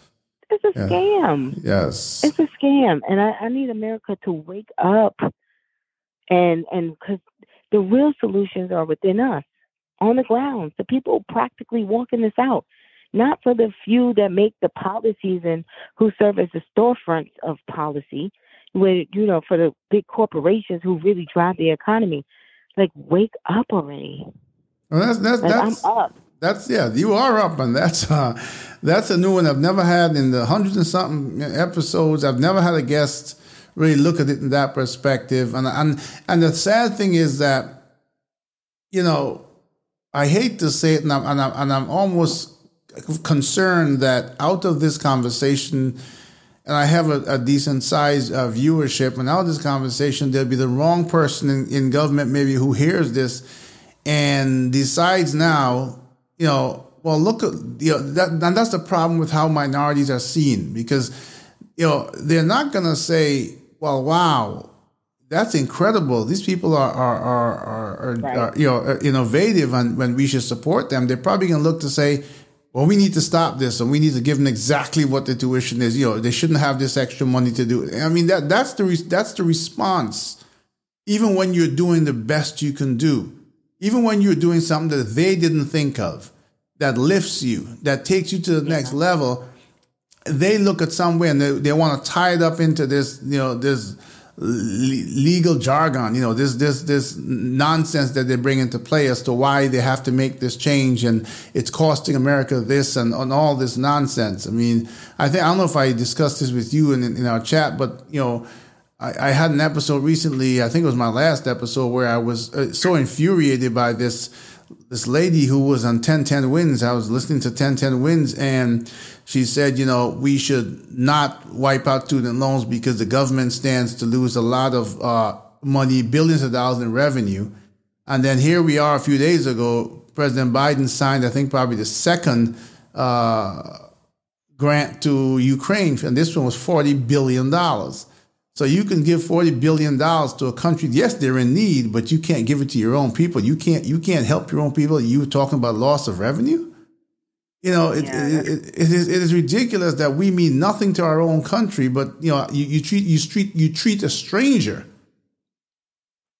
[0.49, 0.89] It's a Yeah.
[0.89, 1.61] scam.
[1.64, 2.22] Yes.
[2.24, 5.16] It's a scam, and I, I need America to wake up,
[6.31, 7.18] and and because
[7.72, 9.45] the real solutions are within us,
[10.01, 12.64] on the ground, the people practically walking this out,
[13.12, 15.64] not for the few that make the policies and
[15.97, 18.31] who serve as the storefronts of policy,
[18.77, 22.24] where you know for the big corporations who really drive the economy.
[22.77, 24.27] Like, wake up already!
[24.91, 26.14] Well, that's that's Like, that's I'm up.
[26.41, 28.39] That's yeah, you are up, and that's uh,
[28.83, 32.22] that's a new one I've never had in the hundreds and something episodes.
[32.24, 33.41] I've never had a guest
[33.74, 37.64] really look at it in that perspective, and and and the sad thing is that,
[38.91, 39.47] you know,
[40.12, 42.53] I hate to say it, and I'm and I'm, and I'm almost
[43.22, 45.99] concerned that out of this conversation.
[46.67, 50.49] And I have a, a decent size uh, viewership, and out of this conversation, there'll
[50.49, 53.43] be the wrong person in, in government maybe who hears this
[54.05, 55.99] and decides now,
[56.39, 60.11] you know, well, look at you know that, and that's the problem with how minorities
[60.11, 61.12] are seen because
[61.77, 64.71] you know they're not going to say, well, wow,
[65.29, 66.25] that's incredible.
[66.25, 68.37] These people are are are, are, are, Right.
[68.37, 71.69] are you know are innovative, and when we should support them, they're probably going to
[71.69, 72.25] look to say.
[72.77, 75.35] Well, we need to stop this, and we need to give them exactly what the
[75.35, 75.97] tuition is.
[75.97, 77.95] You know, they shouldn't have this extra money to do it.
[78.03, 80.45] I mean, that that's the re- that's the response
[81.07, 83.33] even when you're doing the best you can do,
[83.79, 86.31] even when you're doing something that they didn't think of,
[86.79, 89.49] that lifts you, that takes you to the next level,
[90.24, 93.39] they look at somewhere and they, they want to tie it up into this, you
[93.39, 93.97] know, this
[94.39, 99.32] legal jargon, you know, this this this nonsense that they bring into play as to
[99.32, 103.55] why they have to make this change and it's costing America this and, and all
[103.55, 104.47] this nonsense.
[104.47, 107.26] I mean, I think I don't know if I discussed this with you in, in
[107.26, 108.47] our chat, but you know,
[109.01, 110.62] I, I, had an episode recently.
[110.62, 114.30] I think it was my last episode where I was uh, so infuriated by this
[114.89, 116.82] this lady who was on 1010 wins.
[116.82, 118.91] I was listening to 1010 wins and
[119.24, 123.95] she said, you know, we should not wipe out student loans because the government stands
[123.97, 127.51] to lose a lot of uh, money, billions of dollars in revenue.
[128.07, 131.76] And then here we are a few days ago, President Biden signed, I think, probably
[131.76, 132.57] the second
[132.95, 133.78] uh,
[134.57, 137.51] grant to Ukraine, and this one was $40 billion.
[138.57, 140.89] So you can give $40 billion to a country.
[140.89, 143.43] Yes, they're in need, but you can't give it to your own people.
[143.43, 144.99] You can't, you can't help your own people.
[144.99, 146.73] You were talking about loss of revenue.
[147.61, 148.27] You know, it, yeah.
[148.27, 151.89] it, it, it, is, it is ridiculous that we mean nothing to our own country,
[151.89, 154.87] but you know, you, you treat you treat you treat a stranger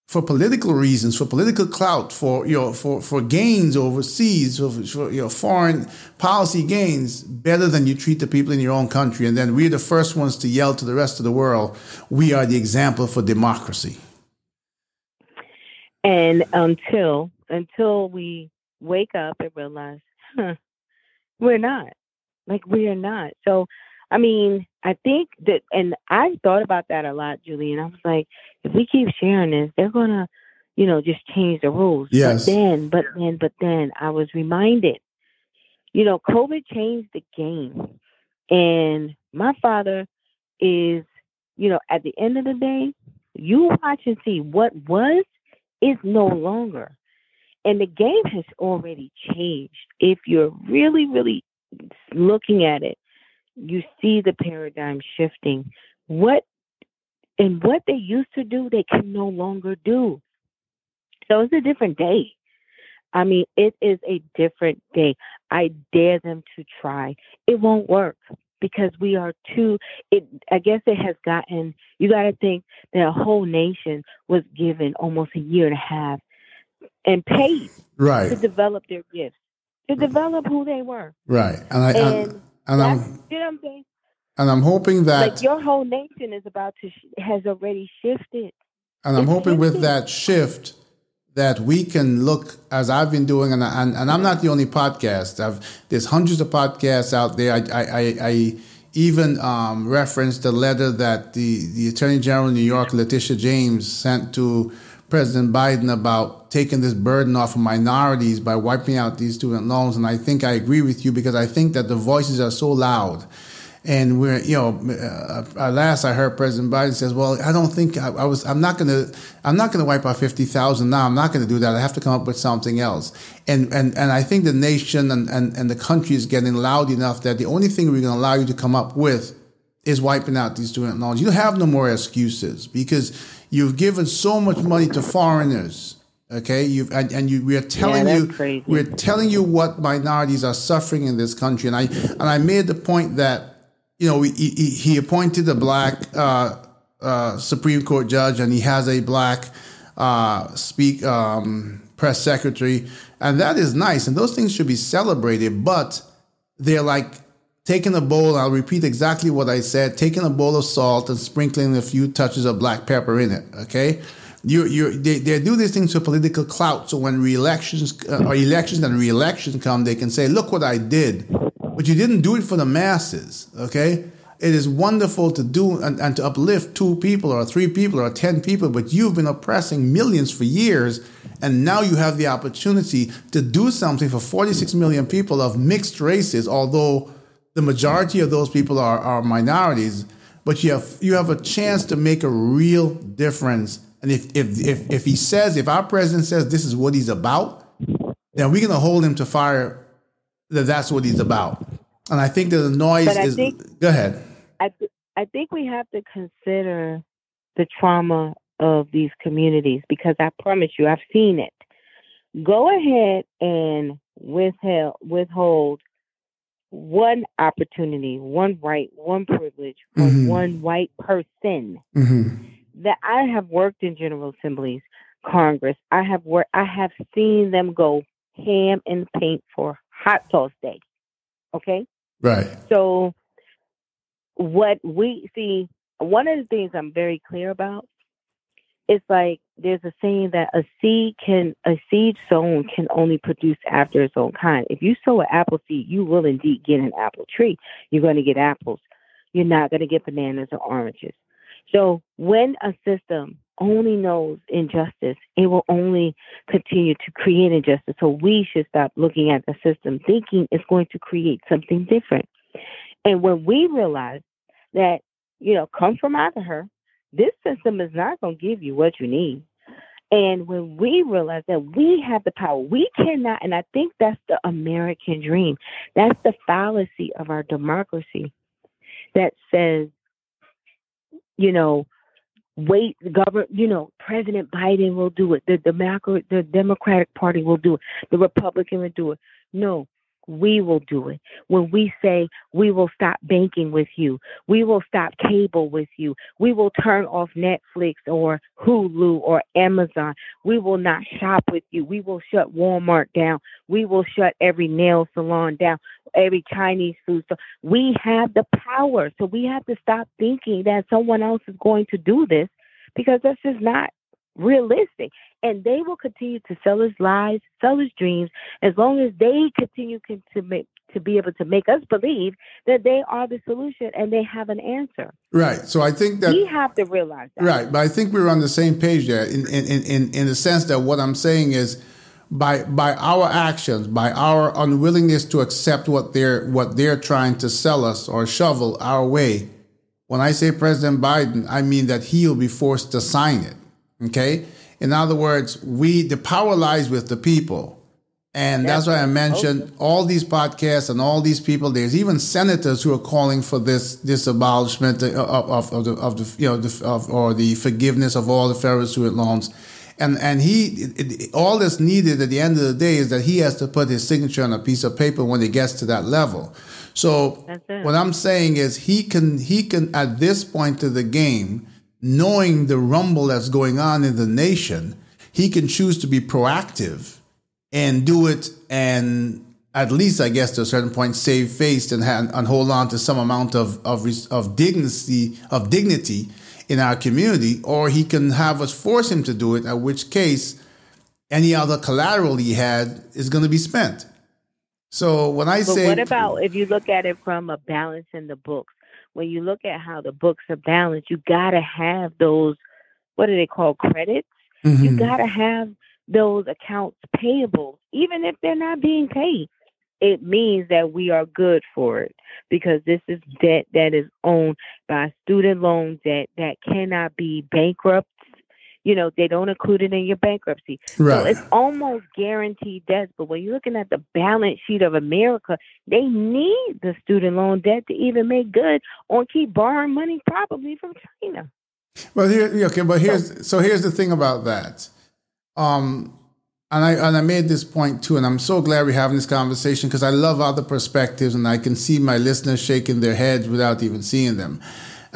[0.07, 5.11] for political reasons, for political clout, for you know, for, for gains overseas, for, for
[5.11, 5.89] know, foreign
[6.19, 9.27] policy gains, better than you treat the people in your own country.
[9.27, 11.77] And then we're the first ones to yell to the rest of the world,
[12.09, 13.99] we are the example for democracy.
[16.05, 18.51] And until until we
[18.81, 20.01] wake up and realize,
[20.37, 20.55] huh,
[21.41, 21.89] we're not.
[22.47, 23.33] Like we are not.
[23.45, 23.67] So
[24.11, 27.73] I mean, I think that, and I thought about that a lot, Julie.
[27.73, 28.29] And I was like,
[28.63, 30.29] if we keep sharing this, they're gonna,
[30.77, 32.09] you know, just change the rules.
[32.13, 32.47] Yes.
[32.47, 34.99] But then, but then, but then, I was reminded,
[35.93, 37.99] you know, COVID changed the game,
[38.49, 40.07] and my father
[40.61, 41.05] is,
[41.57, 42.93] you know, at the end of the day,
[43.35, 45.25] you watch and see what was
[45.83, 46.97] is no longer.
[47.65, 49.75] And the game has already changed.
[49.99, 51.45] If you're really, really
[52.15, 52.97] looking at it
[53.57, 55.73] you see the paradigm shifting.
[56.07, 56.45] What
[57.39, 60.21] and what they used to do, they can no longer do.
[61.29, 62.33] So it's a different day.
[63.13, 65.17] I mean, it is a different day.
[65.51, 67.17] I dare them to try.
[67.47, 68.17] It won't work
[68.61, 69.79] because we are too
[70.11, 74.95] it I guess it has gotten you gotta think that a whole nation was given
[74.95, 76.21] almost a year and a half
[77.05, 79.37] and paid right to develop their gifts,
[79.89, 81.15] to develop who they were.
[81.27, 81.59] Right.
[81.71, 82.99] And I and, and I'm,
[83.31, 83.85] you know what I'm saying?
[84.39, 88.53] And I'm hoping that like your whole nation is about to sh- has already shifted.
[89.05, 89.61] And I'm it's hoping shifted.
[89.61, 90.75] with that shift
[91.35, 94.67] that we can look as I've been doing, and and, and I'm not the only
[94.67, 95.39] podcast.
[95.39, 97.53] I've there's hundreds of podcasts out there.
[97.53, 98.57] I I, I, I
[98.95, 103.91] even um, referenced the letter that the the Attorney General of New York, Letitia James,
[103.91, 104.73] sent to
[105.09, 109.97] President Biden about taking this burden off of minorities by wiping out these student loans.
[109.97, 112.71] And I think I agree with you because I think that the voices are so
[112.71, 113.25] loud.
[113.85, 114.71] And we're, you know,
[115.57, 118.45] uh, last I heard President Biden says, "Well, I don't think I, I was.
[118.45, 119.17] I'm not going to.
[119.45, 121.07] I'm not going to wipe out fifty thousand now.
[121.07, 121.77] I'm not going to do that.
[121.77, 123.13] I have to come up with something else."
[123.47, 126.91] And and and I think the nation and, and and the country is getting loud
[126.91, 129.39] enough that the only thing we're going to allow you to come up with
[129.85, 131.21] is wiping out these student loans.
[131.21, 133.13] You have no more excuses because
[133.51, 135.97] You've given so much money to foreigners.
[136.31, 138.65] Okay, you've and, and you, we are telling yeah, you crazy.
[138.67, 142.67] we're telling you what minorities are suffering in this country, and I and I made
[142.67, 143.55] the point that
[144.01, 146.57] you know he, he, he appointed a black uh,
[147.01, 149.45] uh, Supreme Court judge, and he has a black
[149.97, 152.89] uh, speak um, press secretary,
[153.21, 155.65] and that is nice, and those things should be celebrated.
[155.65, 156.03] But
[156.59, 157.15] they're like
[157.67, 161.19] taking a bowl, I'll repeat exactly what I said, taking a bowl of salt and
[161.19, 164.01] sprinkling a few touches of black pepper in it, okay?
[164.45, 166.89] You, you, they, they do these things for political clout.
[166.89, 170.79] So when re-elections uh, or elections and re-elections come, they can say, "Look what I
[170.79, 173.49] did," but you didn't do it for the masses.
[173.59, 174.05] Okay,
[174.39, 178.09] it is wonderful to do and, and to uplift two people or three people or
[178.09, 181.01] ten people, but you've been oppressing millions for years,
[181.43, 186.01] and now you have the opportunity to do something for 46 million people of mixed
[186.01, 187.11] races, although
[187.57, 190.05] the majority of those people are, are minorities,
[190.45, 193.81] but you have you have a chance to make a real difference.
[194.03, 197.09] And if if if, if he says, if our president says this is what he's
[197.09, 197.65] about,
[198.35, 199.83] then we're gonna hold him to fire
[200.51, 201.67] that that's what he's about.
[202.11, 204.23] And I think that the noise is think, go ahead.
[204.61, 207.03] I th- I think we have to consider
[207.57, 211.55] the trauma of these communities because I promise you, I've seen it.
[212.45, 215.81] Go ahead and withhold withhold
[216.71, 220.29] one opportunity, one right, one privilege for mm-hmm.
[220.29, 221.81] one white person.
[221.95, 222.45] Mm-hmm.
[222.83, 224.83] That I have worked in General Assemblies,
[225.25, 225.77] Congress.
[225.91, 226.51] I have worked.
[226.53, 228.03] I have seen them go
[228.37, 230.81] ham and paint for hot sauce day.
[231.55, 231.87] Okay.
[232.21, 232.47] Right.
[232.69, 233.15] So,
[234.35, 237.87] what we see, one of the things I'm very clear about
[238.89, 243.57] is like there's a saying that a seed can a seed sown can only produce
[243.71, 244.67] after its own kind.
[244.69, 247.57] If you sow an apple seed, you will indeed get an apple tree.
[247.91, 248.81] You're going to get apples.
[249.33, 251.13] You're not going to get bananas or oranges.
[251.73, 256.15] So when a system only knows injustice, it will only
[256.49, 257.95] continue to create injustice.
[257.99, 262.29] So we should stop looking at the system thinking it's going to create something different.
[263.05, 264.21] And when we realize
[264.75, 264.99] that,
[265.41, 266.69] you know, come from out of her,
[267.13, 269.43] this system is not going to give you what you need.
[270.11, 274.21] And when we realize that we have the power, we cannot, and I think that's
[274.29, 275.57] the American dream.
[275.97, 278.33] That's the fallacy of our democracy
[279.15, 279.89] that says,
[281.37, 281.87] you know,
[282.57, 285.43] wait, government, you know, President Biden will do it.
[285.47, 287.81] The, the, the Democratic Party will do it.
[288.11, 289.19] The Republican will do it.
[289.53, 289.89] No,
[290.27, 291.21] we will do it.
[291.49, 296.15] When we say we will stop banking with you, we will stop cable with you,
[296.39, 300.15] we will turn off Netflix or Hulu or Amazon,
[300.45, 304.69] we will not shop with you, we will shut Walmart down, we will shut every
[304.69, 305.79] nail salon down,
[306.15, 307.39] every Chinese food store.
[307.63, 309.11] We have the power.
[309.19, 312.49] So we have to stop thinking that someone else is going to do this
[312.95, 313.91] because this is not
[314.37, 315.11] realistic.
[315.43, 318.31] And they will continue to sell us lies, sell us dreams,
[318.63, 322.35] as long as they continue to make to be able to make us believe
[322.67, 325.13] that they are the solution and they have an answer.
[325.33, 325.59] Right.
[325.59, 327.45] So I think that we have to realize that.
[327.45, 327.71] Right.
[327.71, 330.65] But I think we're on the same page there in in, in, in the sense
[330.65, 331.83] that what I'm saying is
[332.31, 337.51] by by our actions, by our unwillingness to accept what they're what they're trying to
[337.51, 339.51] sell us or shovel our way.
[340.09, 343.55] When I say President Biden, I mean that he'll be forced to sign it.
[344.05, 344.45] Okay.
[344.81, 347.77] In other words, we the power lies with the people.
[348.37, 351.71] And that's why I mentioned all these podcasts and all these people.
[351.71, 356.19] There's even senators who are calling for this this abolishment of, of, of the of
[356.19, 359.49] the you know the, of, or the forgiveness of all the federal student loans.
[359.99, 360.67] And and he
[360.97, 363.67] it, all that's needed at the end of the day is that he has to
[363.67, 366.55] put his signature on a piece of paper when it gets to that level.
[366.93, 371.67] So what I'm saying is he can he can at this point of the game
[372.01, 374.97] knowing the rumble that's going on in the nation,
[375.33, 377.19] he can choose to be proactive
[377.73, 379.43] and do it and
[379.75, 382.99] at least I guess to a certain point save face and, and hold on to
[382.99, 386.29] some amount of, of, of dignity of dignity
[386.69, 390.11] in our community, or he can have us force him to do it, at which
[390.11, 390.61] case
[391.31, 394.07] any other collateral he had is going to be spent.
[394.91, 398.07] So when I but say, what about if you look at it from a balance
[398.13, 398.73] in the books?
[399.17, 402.57] When you look at how the books are balanced, you got to have those,
[403.15, 404.29] what do they call credits?
[404.65, 404.85] Mm-hmm.
[404.85, 405.71] You got to have
[406.07, 409.49] those accounts payable, even if they're not being paid.
[410.01, 412.15] It means that we are good for it
[412.51, 414.57] because this is debt that is owned
[414.87, 418.09] by student loans that, that cannot be bankrupt
[418.87, 420.79] you know, they don't include it in your bankruptcy.
[420.97, 421.21] Right.
[421.21, 423.11] So it's almost guaranteed debt.
[423.19, 425.59] But when you're looking at the balance sheet of America,
[425.89, 430.77] they need the student loan debt to even make good or keep borrowing money probably
[430.77, 431.51] from China.
[432.15, 434.89] Well, here, okay, but here's so here's the thing about that.
[435.57, 436.17] Um,
[436.71, 439.27] and I and I made this point too, and I'm so glad we're having this
[439.27, 443.49] conversation because I love other perspectives, and I can see my listeners shaking their heads
[443.49, 444.61] without even seeing them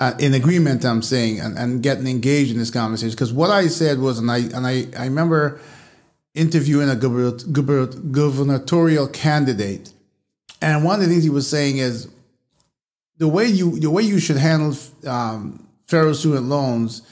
[0.01, 3.11] uh, in agreement, I'm saying, and, and getting engaged in this conversation.
[3.11, 5.61] Because what I said was, and I and I, I remember
[6.35, 9.93] interviewing a gubernatorial candidate,
[10.61, 12.09] and one of the things he was saying is
[13.19, 14.77] the way you the way you should handle
[15.07, 17.03] um, federal student loans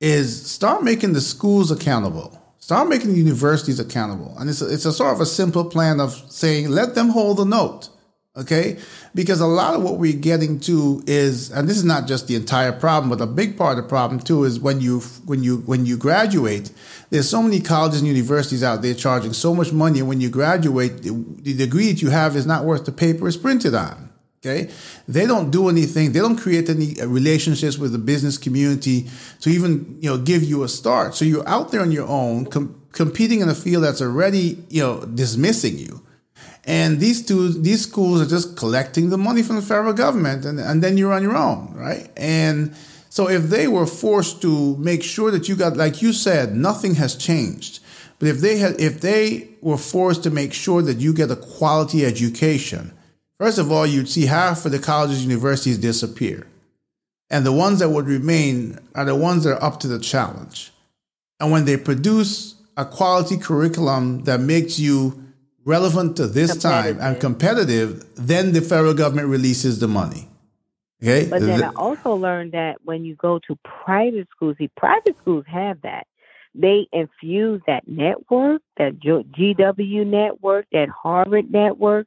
[0.00, 2.38] is start making the schools accountable.
[2.58, 4.34] Start making the universities accountable.
[4.38, 7.38] And it's a, it's a sort of a simple plan of saying, let them hold
[7.38, 7.88] the note.
[8.34, 8.78] Okay.
[9.14, 12.34] Because a lot of what we're getting to is, and this is not just the
[12.34, 15.58] entire problem, but a big part of the problem too is when you, when you,
[15.58, 16.72] when you graduate,
[17.10, 19.98] there's so many colleges and universities out there charging so much money.
[19.98, 23.36] And when you graduate, the, degree that you have is not worth the paper it's
[23.36, 24.10] printed on.
[24.44, 24.70] Okay.
[25.06, 26.12] They don't do anything.
[26.12, 29.08] They don't create any uh, relationships with the business community
[29.42, 31.14] to even, you know, give you a start.
[31.14, 34.82] So you're out there on your own, com- competing in a field that's already, you
[34.82, 36.02] know, dismissing you.
[36.64, 40.60] And these two, these schools are just collecting the money from the federal government, and,
[40.60, 42.08] and then you're on your own, right?
[42.16, 42.74] And
[43.08, 46.94] so if they were forced to make sure that you got, like you said, nothing
[46.94, 47.80] has changed.
[48.18, 51.36] But if they had, if they were forced to make sure that you get a
[51.36, 52.92] quality education,
[53.38, 56.46] first of all, you'd see half of the colleges, universities disappear,
[57.28, 60.70] and the ones that would remain are the ones that are up to the challenge.
[61.40, 65.21] And when they produce a quality curriculum that makes you
[65.64, 70.28] relevant to this time and competitive, then the federal government releases the money.
[71.02, 71.28] Okay.
[71.28, 75.44] But then I also learned that when you go to private schools, see, private schools
[75.48, 76.06] have that.
[76.54, 82.06] They infuse that network, that GW network, that Harvard network.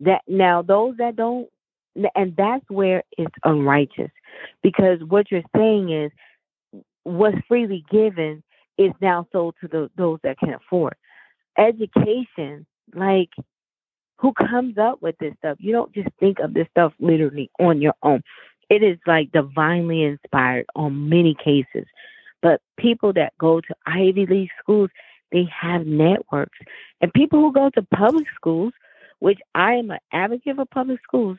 [0.00, 1.48] That now those that don't
[2.14, 4.10] and that's where it's unrighteous
[4.62, 6.10] because what you're saying is
[7.04, 8.42] what's freely given
[8.78, 10.94] is now sold to the, those that can afford.
[11.58, 13.30] Education, like
[14.22, 15.56] who comes up with this stuff?
[15.60, 18.22] You don't just think of this stuff literally on your own.
[18.70, 21.86] It is like divinely inspired on many cases.
[22.40, 24.90] But people that go to Ivy League schools,
[25.32, 26.58] they have networks.
[27.00, 28.72] And people who go to public schools,
[29.18, 31.36] which I am an advocate for public schools,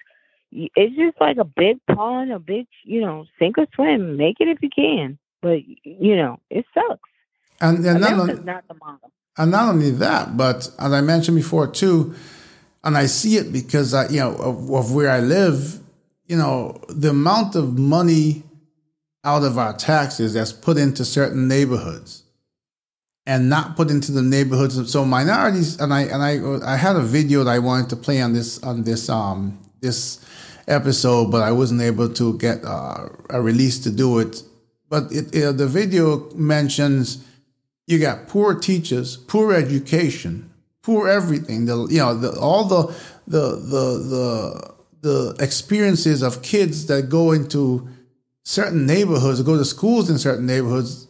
[0.52, 4.18] it's just like a big pond, a big, you know, sink or swim.
[4.18, 5.18] Make it if you can.
[5.42, 7.10] But, you know, it sucks.
[7.62, 9.12] And, and not, not the model.
[9.38, 12.16] And not only that, but as I mentioned before too,
[12.84, 15.80] and I see it because I, you know, of, of where I live,
[16.28, 18.44] you know, the amount of money
[19.24, 22.24] out of our taxes that's put into certain neighborhoods
[23.26, 24.92] and not put into the neighborhoods.
[24.92, 28.22] So minorities, and I and I I had a video that I wanted to play
[28.22, 30.24] on this on this um this
[30.68, 34.44] episode, but I wasn't able to get uh, a release to do it.
[34.90, 37.26] But it, it, the video mentions
[37.88, 41.66] you got poor teachers, poor education, poor everything.
[41.66, 42.96] The you know the, all the
[43.28, 47.88] the the the the experiences of kids that go into
[48.44, 51.08] certain neighborhoods, go to schools in certain neighborhoods,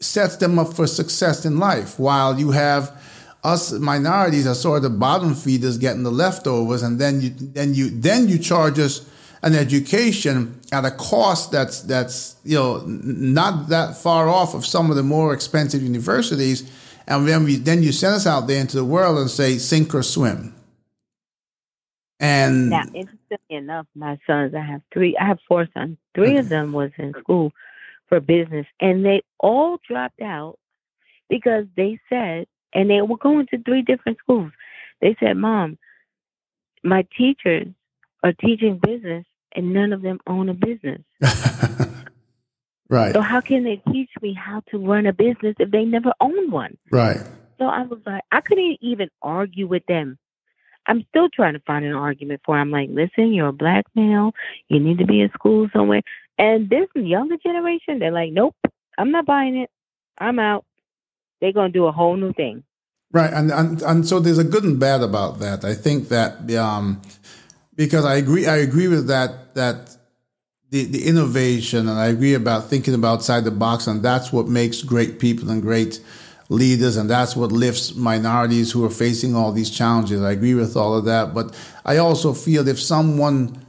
[0.00, 1.98] sets them up for success in life.
[1.98, 3.00] While you have
[3.44, 7.74] us minorities are sort of the bottom feeders getting the leftovers, and then you then
[7.74, 9.08] you then you charge us
[9.42, 14.90] an education at a cost that's that's you know not that far off of some
[14.90, 16.70] of the more expensive universities,
[17.06, 19.94] and then we then you send us out there into the world and say sink
[19.94, 20.54] or swim.
[22.18, 25.98] And now, interestingly enough, my sons, I have three, I have four sons.
[26.14, 27.52] Three of them was in school
[28.08, 30.58] for business, and they all dropped out
[31.28, 34.50] because they said, and they were going to three different schools.
[35.02, 35.76] They said, "Mom,
[36.82, 37.68] my teachers
[38.26, 39.24] are teaching business,
[39.54, 41.02] and none of them own a business."
[42.88, 43.14] right.
[43.14, 46.52] So how can they teach me how to run a business if they never owned
[46.52, 46.76] one?
[46.90, 47.18] Right.
[47.58, 50.18] So I was like, I couldn't even argue with them
[50.86, 52.56] I'm still trying to find an argument for.
[52.56, 54.32] I'm like, listen, you're a black male.
[54.68, 56.02] You need to be in school somewhere.
[56.38, 58.54] And this younger generation, they're like, nope,
[58.98, 59.70] I'm not buying it.
[60.18, 60.64] I'm out.
[61.40, 62.62] They're gonna do a whole new thing.
[63.12, 65.64] Right, and and and so there's a good and bad about that.
[65.64, 67.02] I think that um,
[67.76, 69.96] because I agree, I agree with that that
[70.70, 74.48] the the innovation, and I agree about thinking about outside the box, and that's what
[74.48, 76.00] makes great people and great
[76.48, 80.22] leaders, and that's what lifts minorities who are facing all these challenges.
[80.22, 81.54] I agree with all of that, but
[81.84, 83.66] I also feel if someone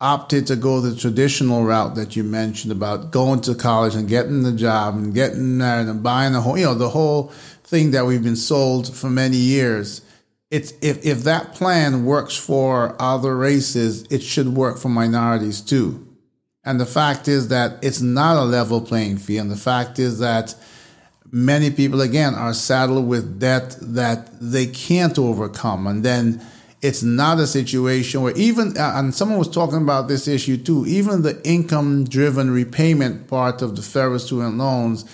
[0.00, 4.42] opted to go the traditional route that you mentioned about going to college and getting
[4.42, 7.28] the job and getting married and buying a home, you know, the whole
[7.62, 10.02] thing that we've been sold for many years.
[10.52, 16.06] It's if, if that plan works for other races, it should work for minorities too.
[16.62, 19.46] And the fact is that it's not a level playing field.
[19.46, 20.54] And the fact is that
[21.30, 26.44] many people again are saddled with debt that they can't overcome and then
[26.82, 30.84] it's not a situation where even uh, and someone was talking about this issue too
[30.86, 35.06] even the income driven repayment part of the federal student loans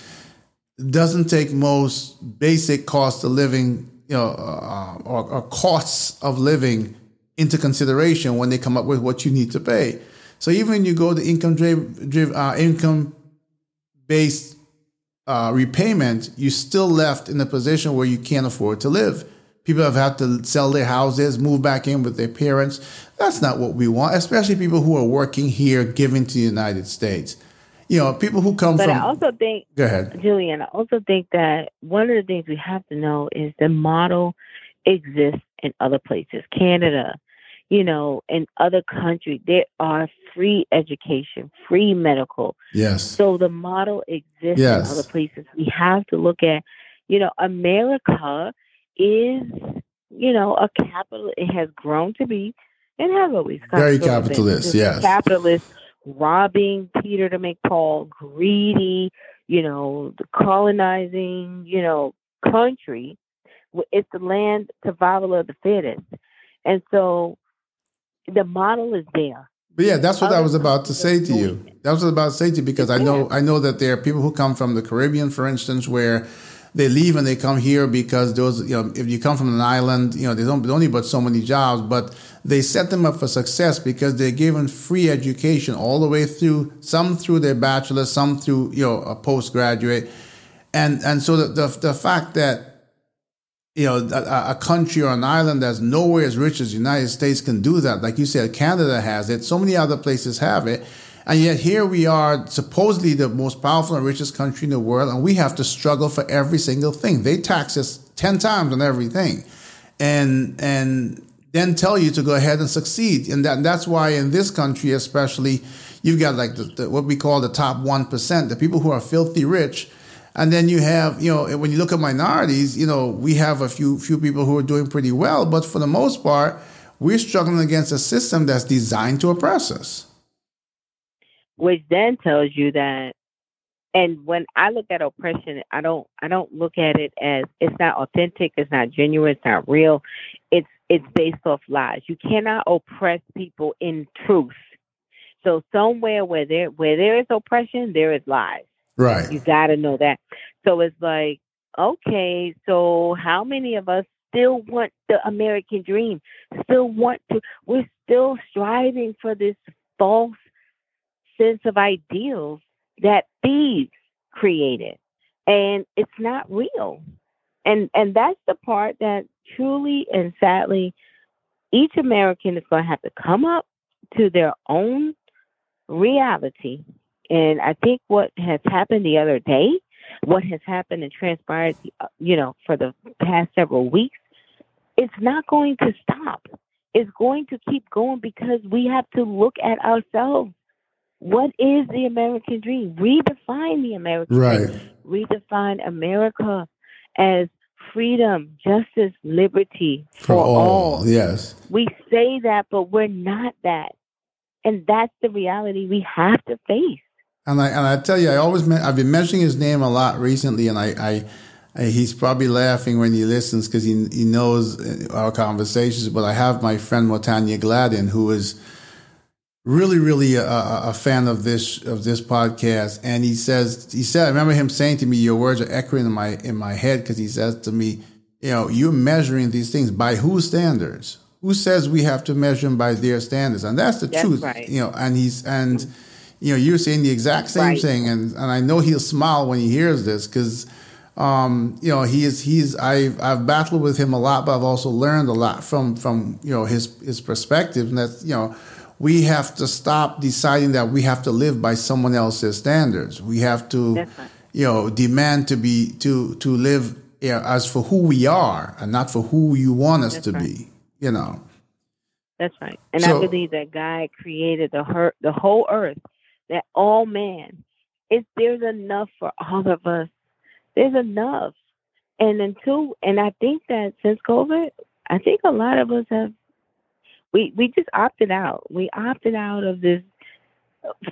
[0.91, 6.97] doesn't take most basic cost of living you know uh, or, or, costs of living
[7.37, 10.01] into consideration when they come up with what you need to pay
[10.41, 13.15] so even when you go to income driven uh, income
[14.09, 14.59] based
[15.29, 19.31] uh, repayment, you're still left in a position where you can't afford to live.
[19.63, 22.81] People have had to sell their houses, move back in with their parents.
[23.19, 26.87] That's not what we want, especially people who are working here, giving to the United
[26.87, 27.37] States.
[27.89, 28.99] You know, people who come but from.
[28.99, 30.63] But I also think, go ahead, Julian.
[30.63, 34.35] I also think that one of the things we have to know is the model
[34.85, 36.45] exists in other places.
[36.57, 37.15] Canada,
[37.71, 42.57] you know, in other countries, there are free education, free medical.
[42.73, 43.03] Yes.
[43.03, 44.91] So the model exists yes.
[44.91, 45.45] in other places.
[45.57, 46.63] We have to look at,
[47.09, 48.53] you know, America
[48.97, 49.43] is,
[50.11, 51.33] you know, a capital.
[51.37, 52.55] It has grown to be
[52.99, 54.75] and has always very capitalist.
[54.75, 55.01] Yes.
[55.01, 55.73] Capitalist,
[56.05, 59.11] robbing Peter to make Paul, greedy.
[59.47, 61.65] You know, the colonizing.
[61.67, 62.15] You know,
[62.51, 63.19] country.
[63.93, 66.07] It's the land survival of the fittest,
[66.65, 67.37] and so
[68.27, 69.51] the model is there.
[69.75, 71.65] But yeah, that's what I was about to say to you.
[71.83, 73.97] That was about to say to you because I know I know that there are
[73.97, 76.27] people who come from the Caribbean, for instance, where
[76.75, 79.61] they leave and they come here because those you know if you come from an
[79.61, 82.15] island, you know they don't only but so many jobs, but
[82.45, 86.73] they set them up for success because they're given free education all the way through,
[86.81, 90.11] some through their bachelor, some through you know a postgraduate,
[90.73, 92.69] and and so the the, the fact that
[93.79, 97.07] you know, a, a, country or an island that's nowhere as rich as the United
[97.07, 98.03] States can do that.
[98.03, 99.45] Like you said, Canada has it.
[99.45, 100.85] So many other places have it.
[101.29, 105.11] And yet here we are, supposedly the most powerful and richest country in the world,
[105.11, 107.23] and we have to struggle for every single thing.
[107.23, 109.45] They tax us 10 times on everything.
[110.01, 111.23] And, and
[111.53, 113.29] then tell you to go ahead and succeed.
[113.29, 115.61] And, that, that's why in this country, especially,
[116.03, 119.01] you've got like the, the, what we call the top 1%, the people who are
[119.01, 119.91] filthy rich.
[120.35, 123.61] And then you have, you know, when you look at minorities, you know, we have
[123.61, 126.57] a few few people who are doing pretty well, but for the most part,
[127.01, 130.08] we're struggling against a system that's designed to oppress us
[131.59, 133.13] which then tells you that
[133.95, 137.75] and when I look at oppression, I don't I don't look at it as it's
[137.81, 140.03] not authentic, it's not genuine, it's not real.
[140.51, 142.03] It's it's based off lies.
[142.07, 144.53] You cannot oppress people in truth.
[145.45, 148.65] So somewhere where there where there is oppression, there is lies.
[148.97, 149.31] Right.
[149.33, 150.19] You got to know that.
[150.67, 151.41] So it's like,
[151.79, 156.21] okay, so how many of us still want the American dream?
[156.65, 157.41] Still want to?
[157.65, 159.57] We're still striving for this
[159.99, 160.37] false
[161.39, 162.61] sense of ideals
[163.03, 163.91] that thieves
[164.33, 164.97] created.
[165.47, 167.03] And it's not real.
[167.65, 169.25] And and that's the part that
[169.57, 170.95] truly and sadly
[171.73, 173.67] each American is going to have to come up
[174.17, 175.15] to their own
[175.89, 176.85] reality.
[177.31, 179.69] And I think what has happened the other day,
[180.25, 184.19] what has happened and transpired, uh, you know, for the past several weeks,
[184.97, 186.47] it's not going to stop.
[186.95, 190.53] It's going to keep going because we have to look at ourselves
[191.21, 192.95] what is the American dream?
[192.95, 194.67] Redefine the American right.
[194.67, 194.81] dream.
[195.07, 196.69] Redefine America
[197.17, 197.49] as
[197.93, 200.57] freedom, justice, liberty for, for all.
[200.57, 201.07] all.
[201.07, 201.55] Yes.
[201.71, 203.93] We say that, but we're not that.
[204.65, 207.01] And that's the reality we have to face.
[207.47, 210.19] And I and I tell you, I always I've been mentioning his name a lot
[210.19, 211.25] recently, and I, I,
[211.75, 216.11] I he's probably laughing when he listens because he he knows uh, our conversations.
[216.11, 218.61] But I have my friend Motanya Gladden, who is
[219.69, 223.01] really, really a, a, fan of this of this podcast.
[223.03, 226.07] And he says, he said, I remember him saying to me, "Your words are echoing
[226.07, 228.03] in my in my head," because he says to me,
[228.41, 231.19] "You know, you're measuring these things by whose standards?
[231.43, 234.43] Who says we have to measure them by their standards?" And that's the that's truth,
[234.43, 234.67] right.
[234.69, 234.91] you know.
[234.97, 235.87] And he's and
[236.41, 237.81] you know, you're saying the exact same right.
[237.81, 240.67] thing, and and I know he'll smile when he hears this because.
[241.17, 244.63] Um, you know, he is he's I've I've battled with him a lot, but I've
[244.63, 248.55] also learned a lot from from you know his his perspective, and that's you know
[248.99, 253.23] we have to stop deciding that we have to live by someone else's standards.
[253.23, 254.09] We have to, right.
[254.53, 258.77] you know, demand to be to to live you know, as for who we are
[258.79, 260.43] and not for who you want us That's to right.
[260.43, 260.69] be.
[261.01, 261.41] You know.
[262.39, 265.99] That's right, and so, I believe that God created the her- the whole earth,
[266.49, 267.65] that all man,
[268.11, 270.09] if there's enough for all of us,
[270.75, 271.55] there's enough.
[272.21, 274.71] And until, and I think that since COVID,
[275.09, 276.33] I think a lot of us have
[277.33, 278.65] we we just opted out.
[278.71, 280.03] We opted out of this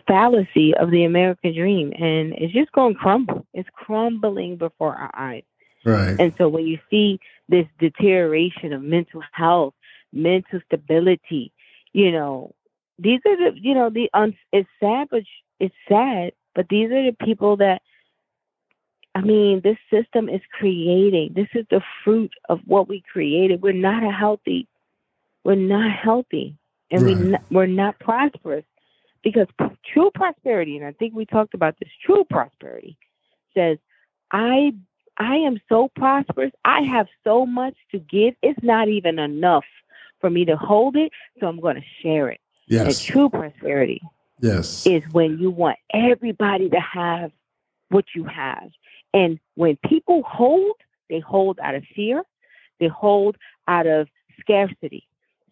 [0.06, 3.46] fallacy of the American dream, and it's just going to crumble.
[3.52, 5.44] It's crumbling before our eyes.
[5.84, 6.16] Right.
[6.18, 9.74] And so when you see this deterioration of mental health,
[10.12, 11.52] mental stability,
[11.92, 12.54] you know,
[12.98, 15.22] these are the you know the un, it's sad, but
[15.60, 17.82] it's sad, but these are the people that.
[19.14, 21.32] I mean, this system is creating.
[21.34, 23.62] This is the fruit of what we created.
[23.62, 24.68] We're not a healthy
[25.46, 26.58] we're not healthy
[26.90, 27.16] and right.
[27.16, 28.64] we we're not prosperous
[29.22, 29.46] because
[29.92, 32.98] true prosperity and i think we talked about this true prosperity
[33.54, 33.78] says
[34.32, 34.72] i
[35.18, 39.64] i am so prosperous i have so much to give it's not even enough
[40.20, 42.40] for me to hold it so i'm going to share it.
[42.66, 42.86] Yes.
[42.86, 44.02] and true prosperity
[44.40, 44.84] yes.
[44.84, 47.30] is when you want everybody to have
[47.90, 48.70] what you have.
[49.14, 50.74] And when people hold
[51.08, 52.24] they hold out of fear
[52.80, 53.36] they hold
[53.68, 54.08] out of
[54.40, 55.06] scarcity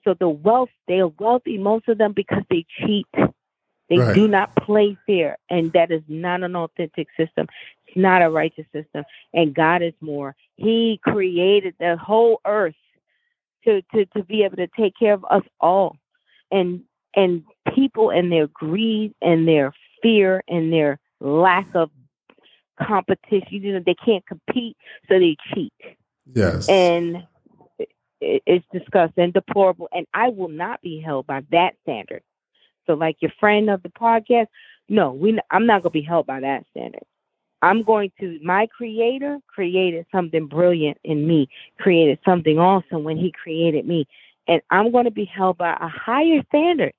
[0.04, 3.06] so the wealth, they are wealthy, most of them, because they cheat.
[3.90, 4.14] They right.
[4.14, 5.38] do not play fair.
[5.50, 7.46] And that is not an authentic system.
[7.86, 9.04] It's not a righteous system.
[9.32, 10.36] And God is more.
[10.56, 12.74] He created the whole earth
[13.64, 15.96] to, to, to be able to take care of us all.
[16.50, 16.84] And
[17.16, 17.44] and
[17.74, 21.90] people and their greed and their fear and their lack of
[22.80, 24.76] competition, you know, they can't compete,
[25.08, 25.72] so they cheat.
[26.32, 26.68] Yes.
[26.68, 27.24] And
[28.46, 32.22] is discussed and deplorable, and I will not be held by that standard.
[32.86, 34.46] So, like your friend of the podcast,
[34.88, 37.04] no, we I'm not going to be held by that standard.
[37.62, 41.48] I'm going to my creator created something brilliant in me,
[41.78, 44.06] created something awesome when he created me,
[44.46, 46.92] and I'm going to be held by a higher standard.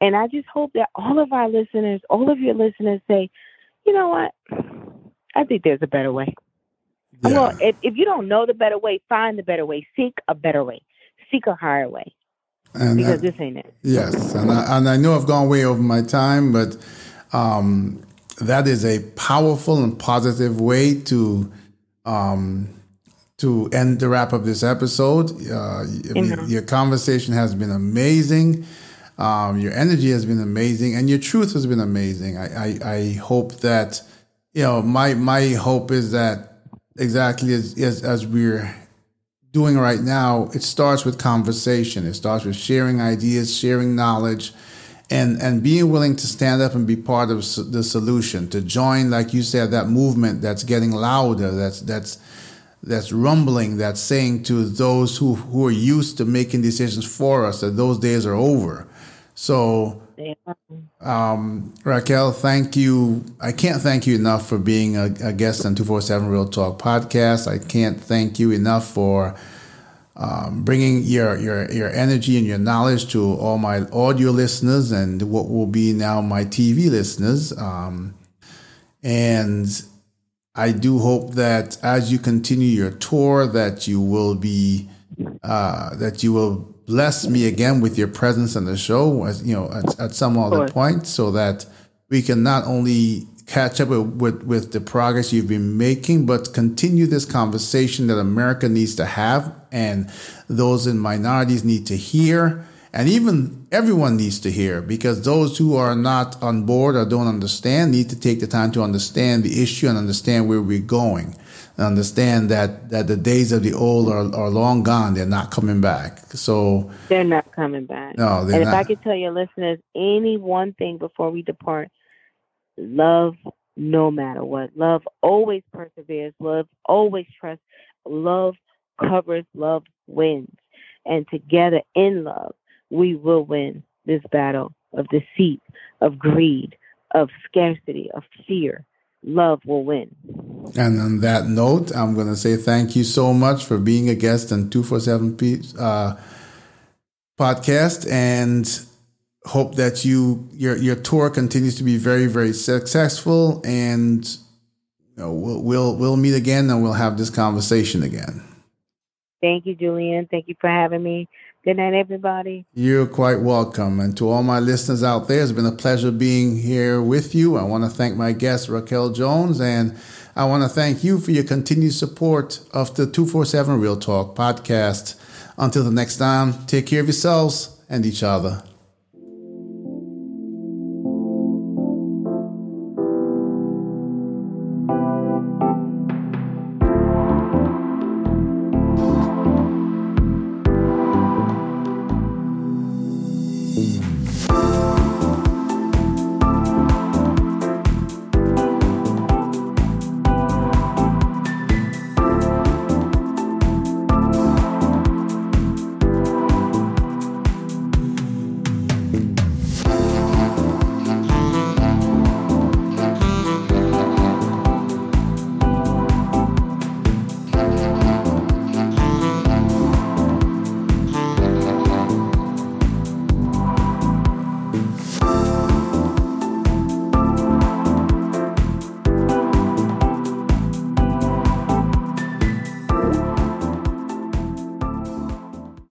[0.00, 3.30] And I just hope that all of our listeners, all of your listeners say,
[3.86, 4.32] you know what?
[5.34, 6.34] I think there's a better way.
[7.24, 7.30] Yeah.
[7.30, 9.86] Well, if, if you don't know the better way, find the better way.
[9.96, 10.82] Seek a better way.
[11.30, 12.14] Seek a higher way.
[12.74, 13.72] And because I, this ain't it.
[13.82, 16.76] Yes, and I, and I know I've gone way over my time, but
[17.32, 18.02] um,
[18.40, 21.52] that is a powerful and positive way to
[22.04, 22.68] um,
[23.38, 25.30] to end the wrap of this episode.
[25.30, 26.50] Uh, mm-hmm.
[26.50, 28.66] Your conversation has been amazing.
[29.18, 32.36] Um, your energy has been amazing, and your truth has been amazing.
[32.36, 34.02] I, I, I hope that
[34.52, 36.53] you know my my hope is that
[36.98, 38.74] exactly as, as as we're
[39.52, 42.06] doing right now, it starts with conversation.
[42.06, 44.52] It starts with sharing ideas, sharing knowledge,
[45.10, 47.38] and and being willing to stand up and be part of
[47.72, 48.48] the solution.
[48.50, 51.50] To join, like you said, that movement that's getting louder.
[51.50, 52.18] That's that's
[52.82, 53.78] that's rumbling.
[53.78, 57.98] That's saying to those who who are used to making decisions for us that those
[57.98, 58.86] days are over.
[59.36, 60.00] So,
[61.00, 63.24] um, Raquel, thank you.
[63.40, 67.46] I can't thank you enough for being a, a guest on 247 Real Talk podcast.
[67.48, 69.34] I can't thank you enough for
[70.16, 75.22] um, bringing your, your, your energy and your knowledge to all my audio listeners and
[75.22, 77.56] what will be now my TV listeners.
[77.56, 78.14] Um,
[79.02, 79.66] and
[80.54, 84.88] I do hope that as you continue your tour, that you will be,
[85.42, 89.54] uh, that you will bless me again with your presence on the show, as you
[89.54, 91.66] know, at, at some other point, so that
[92.08, 96.52] we can not only catch up with, with, with the progress you've been making, but
[96.54, 100.10] continue this conversation that America needs to have, and
[100.48, 105.76] those in minorities need to hear, and even everyone needs to hear, because those who
[105.76, 109.62] are not on board or don't understand need to take the time to understand the
[109.62, 111.36] issue and understand where we're going
[111.78, 115.14] understand that, that the days of the old are, are long gone.
[115.14, 116.18] They're not coming back.
[116.30, 118.16] So they're not coming back.
[118.16, 118.74] No, and if not.
[118.74, 121.88] I could tell your listeners any one thing before we depart,
[122.76, 123.34] love
[123.76, 124.70] no matter what.
[124.76, 126.34] Love always perseveres.
[126.38, 127.64] Love always trusts.
[128.06, 128.54] Love
[129.00, 129.44] covers.
[129.54, 130.54] Love wins.
[131.04, 132.54] And together in love,
[132.90, 135.60] we will win this battle of deceit,
[136.00, 136.76] of greed,
[137.14, 138.84] of scarcity, of fear
[139.24, 140.14] love will win.
[140.76, 144.14] And on that note, I'm going to say thank you so much for being a
[144.14, 146.16] guest on 247 uh,
[147.38, 148.68] podcast and
[149.46, 154.24] hope that you your your tour continues to be very very successful and
[155.16, 158.42] you know, we'll we'll we'll meet again and we'll have this conversation again.
[159.40, 160.26] Thank you, Julian.
[160.30, 161.28] Thank you for having me.
[161.64, 162.66] Good night, everybody.
[162.74, 163.98] You're quite welcome.
[163.98, 167.56] And to all my listeners out there, it's been a pleasure being here with you.
[167.56, 169.96] I want to thank my guest, Raquel Jones, and
[170.36, 175.14] I want to thank you for your continued support of the 247 Real Talk podcast.
[175.56, 178.62] Until the next time, take care of yourselves and each other.